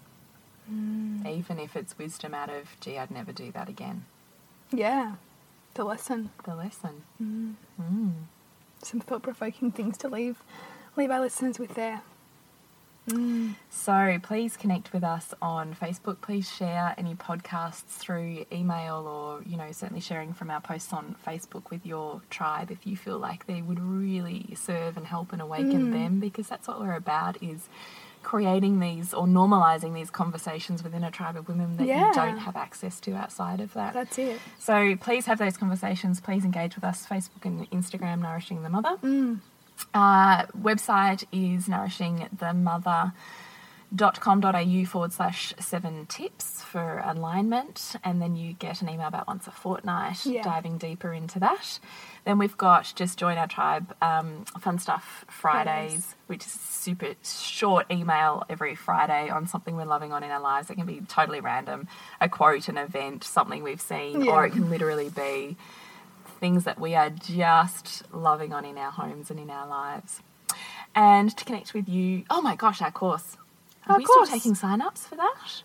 Mm. 0.71 1.27
Even 1.27 1.59
if 1.59 1.77
it's 1.77 1.97
wisdom 1.99 2.35
out 2.35 2.51
of, 2.51 2.77
gee, 2.81 2.99
I'd 2.99 3.11
never 3.11 3.33
do 3.33 3.51
that 3.53 3.69
again. 3.69 4.05
yeah, 4.71 5.15
the 5.75 5.85
lesson. 5.85 6.31
The 6.45 6.55
lesson. 6.55 7.03
Mm. 7.23 7.55
Mm. 7.81 8.13
some 8.83 9.01
thought 9.01 9.23
provoking 9.23 9.71
things 9.73 9.97
to 9.99 10.09
leave 10.09 10.43
leave 10.97 11.11
our 11.11 11.21
listeners 11.21 11.59
with 11.59 11.75
there. 11.75 12.03
So 13.69 14.19
please 14.23 14.57
connect 14.57 14.93
with 14.93 15.03
us 15.03 15.35
on 15.43 15.75
Facebook. 15.75 16.21
Please 16.21 16.49
share 16.49 16.95
any 16.97 17.17
podcasts 17.17 17.83
through 17.89 18.47
email 18.53 19.09
or, 19.09 19.43
you 19.45 19.57
know, 19.57 19.73
certainly 19.73 20.01
sharing 20.01 20.33
from 20.33 20.51
our 20.51 20.61
posts 20.61 20.93
on 20.93 21.17
Facebook 21.27 21.71
with 21.71 21.85
your 21.85 22.23
tribe 22.31 22.71
if 22.71 22.87
you 22.87 22.97
feel 22.97 23.19
like 23.19 23.47
they 23.47 23.61
would 23.61 23.81
really 23.81 24.55
serve 24.55 24.97
and 24.97 25.07
help 25.07 25.33
and 25.33 25.43
awaken 25.43 25.91
them 25.91 26.21
because 26.21 26.47
that's 26.47 26.69
what 26.69 26.79
we're 26.79 26.95
about 26.95 27.43
is 27.43 27.69
creating 28.23 28.81
these 28.81 29.13
or 29.15 29.27
normalizing 29.27 29.95
these 29.95 30.11
conversations 30.11 30.83
within 30.83 31.05
a 31.05 31.11
tribe 31.11 31.37
of 31.37 31.49
women 31.49 31.77
that 31.77 31.87
Yeah. 31.87 32.09
you 32.09 32.15
don't 32.15 32.39
have 32.39 32.57
access 32.57 33.01
to 33.01 33.15
outside 33.15 33.61
of 33.61 33.73
that. 33.75 33.93
That's 33.95 34.19
it. 34.19 34.41
So 34.59 34.97
please 34.97 35.27
have 35.27 35.39
those 35.39 35.57
conversations. 35.57 36.21
Please 36.21 36.45
engage 36.45 36.75
with 36.75 36.85
us. 36.85 37.07
Facebook 37.07 37.45
and 37.45 37.71
Instagram, 37.71 38.21
Nourishing 38.23 38.63
the 38.63 38.71
Mother. 38.71 38.97
Uh, 39.95 40.47
website 40.47 41.25
is 41.33 41.67
nourishingthemother.com.au. 41.69 43.13
wellnesscouch.com.au 43.97 44.85
forward 44.87 45.13
slash 45.13 45.55
seven 45.59 46.07
tips 46.07 46.63
for 46.63 47.03
alignment, 47.05 47.95
and 48.03 48.21
then 48.23 48.37
you 48.37 48.55
get 48.55 48.83
an 48.83 48.89
email 48.89 49.07
about 49.09 49.27
once 49.27 49.47
a 49.47 49.51
fortnight 49.51 50.25
Yeah. 50.25 50.43
diving 50.43 50.79
deeper 50.79 51.13
into 51.13 51.39
that. 51.41 51.79
Then 52.25 52.39
we've 52.39 52.57
got 52.57 52.93
just 52.97 53.19
join 53.19 53.37
our 53.39 53.47
tribe 53.47 53.95
um, 54.01 54.45
fun 54.61 54.79
stuff 54.79 55.25
Fridays, 55.29 55.93
Fridays. 55.93 56.15
which 56.29 56.47
is 56.47 56.53
super 56.53 57.15
short 57.25 57.87
email 57.91 58.45
every 58.49 58.75
Friday 58.75 59.29
on 59.29 59.47
something 59.47 59.77
we're 59.77 59.85
loving 59.85 60.13
on 60.13 60.23
in 60.23 60.31
our 60.31 60.41
lives. 60.41 60.71
It 60.71 60.77
can 60.77 60.87
be 60.87 61.01
totally 61.09 61.41
random, 61.41 61.89
a 62.21 62.29
quote, 62.29 62.69
an 62.69 62.79
event, 62.79 63.25
something 63.25 63.63
we've 63.63 63.81
seen, 63.81 64.29
or 64.29 64.47
it 64.47 64.51
can 64.53 64.71
literally 64.71 65.11
be 65.11 65.57
things 66.41 66.65
that 66.65 66.79
we 66.81 66.95
are 66.95 67.11
just 67.11 68.03
loving 68.13 68.53
on 68.53 68.65
in 68.65 68.77
our 68.79 68.91
homes 68.91 69.31
and 69.31 69.39
in 69.39 69.51
our 69.51 69.67
lives. 69.67 70.21
And 70.95 71.35
to 71.37 71.45
connect 71.45 71.73
with 71.75 71.89
you, 71.89 72.25
oh 72.31 72.43
my 72.43 72.55
gosh, 72.57 72.83
our 72.83 72.91
course. 72.91 73.37
Are 73.89 73.99
we 73.99 74.05
course. 74.05 74.29
still 74.29 74.39
taking 74.39 74.55
sign-ups 74.55 75.07
for 75.07 75.17
that? 75.17 75.63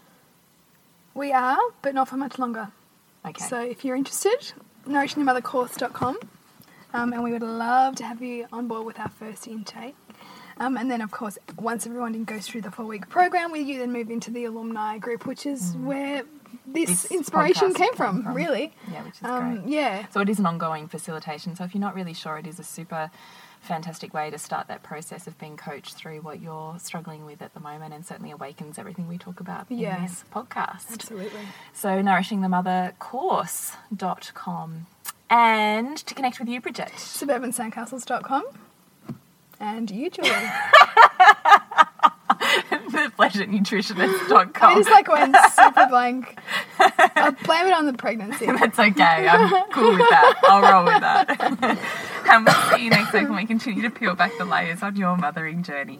We 1.14 1.32
are, 1.32 1.58
but 1.82 1.94
not 1.94 2.08
for 2.10 2.18
much 2.18 2.38
longer. 2.40 2.70
Okay. 3.26 3.44
So 3.44 3.60
if 3.62 3.84
you're 3.84 3.96
interested, 3.96 4.54
nourishingthemothercourse.com. 4.88 6.18
Um, 6.94 7.14
and 7.14 7.24
we 7.24 7.32
would 7.32 7.42
love 7.44 7.96
to 7.98 8.06
have 8.06 8.22
you 8.22 8.48
on 8.52 8.68
board 8.68 8.86
with 8.86 9.00
our 9.00 9.10
first 9.10 9.48
intake. 9.48 9.96
Um, 10.60 10.78
and 10.78 10.90
then, 10.90 11.02
of 11.02 11.12
course, 11.12 11.38
once 11.60 11.86
everyone 11.86 12.24
goes 12.24 12.48
through 12.48 12.62
the 12.62 12.72
four 12.72 12.86
week 12.86 13.10
program 13.10 13.52
with 13.52 13.68
you, 13.68 13.78
then 13.78 13.92
move 13.92 14.10
into 14.10 14.32
the 14.32 14.46
alumni 14.46 14.98
group, 14.98 15.26
which 15.26 15.46
is 15.46 15.76
where 15.78 16.24
this, 16.24 16.28
Mm. 16.68 16.86
This 16.86 17.06
inspiration 17.12 17.74
came 17.74 17.88
came 17.90 17.96
from, 17.96 18.24
from. 18.24 18.34
really. 18.34 18.74
yeah, 18.92 19.04
which 19.04 19.16
is 19.18 19.24
Um, 19.24 19.56
great. 19.62 19.68
yeah. 19.68 20.06
So 20.12 20.22
it 20.22 20.30
is 20.30 20.40
an 20.40 20.46
ongoing 20.46 20.88
facilitation. 20.88 21.56
So 21.56 21.64
if 21.66 21.74
you're 21.76 21.82
not 21.82 21.94
really 21.94 22.14
sure, 22.14 22.38
it 22.38 22.48
is 22.48 22.58
a 22.60 22.64
super 22.64 23.12
fantastic 23.62 24.14
way 24.14 24.30
to 24.30 24.38
start 24.38 24.68
that 24.68 24.84
process 24.84 25.28
of 25.28 25.38
being 25.40 25.58
coached 25.58 25.96
through 25.96 26.20
what 26.22 26.42
you're 26.42 26.76
struggling 26.80 27.26
with 27.26 27.42
at 27.42 27.54
the 27.54 27.60
moment 27.60 27.94
and 27.94 28.06
certainly 28.06 28.32
awakens 28.32 28.78
everything 28.80 29.08
we 29.08 29.18
talk 29.18 29.40
about 29.40 29.66
Yeah. 29.70 29.98
in 29.98 30.04
this 30.04 30.24
podcast. 30.34 30.92
Absolutely. 30.92 31.42
So 31.74 32.02
nourishingthemothercourse.com. 32.02 34.86
And 35.30 35.98
to 35.98 36.16
connect 36.16 36.40
with 36.40 36.48
you, 36.48 36.62
Bridget. 36.62 36.92
Suburbansandcastles.com. 36.96 38.46
And 39.60 39.92
you, 39.92 40.10
Julie. 40.10 40.30
thepleasurenutritionist.com. 42.62 44.72
I 44.72 44.76
just 44.76 44.90
like 44.90 45.08
went 45.08 45.36
super 45.54 45.88
blank. 45.88 46.38
I'll 46.80 47.32
blame 47.32 47.68
it 47.68 47.74
on 47.74 47.86
the 47.86 47.94
pregnancy. 47.94 48.46
That's 48.60 48.80
okay. 48.80 49.28
I'm 49.28 49.72
cool 49.72 49.92
with 49.92 50.00
that. 50.00 50.40
I'll 50.44 50.62
roll 50.62 50.86
with 50.86 51.02
that. 51.02 51.40
and 52.30 52.46
we'll 52.46 52.78
see 52.78 52.86
you 52.86 52.90
next 52.90 53.14
week 53.14 53.24
when 53.24 53.36
we 53.36 53.46
continue 53.46 53.82
to 53.84 53.90
peel 53.90 54.16
back 54.16 54.32
the 54.38 54.46
layers 54.46 54.84
on 54.84 54.96
your 54.96 55.18
mothering 55.18 55.64
journey. 55.64 56.00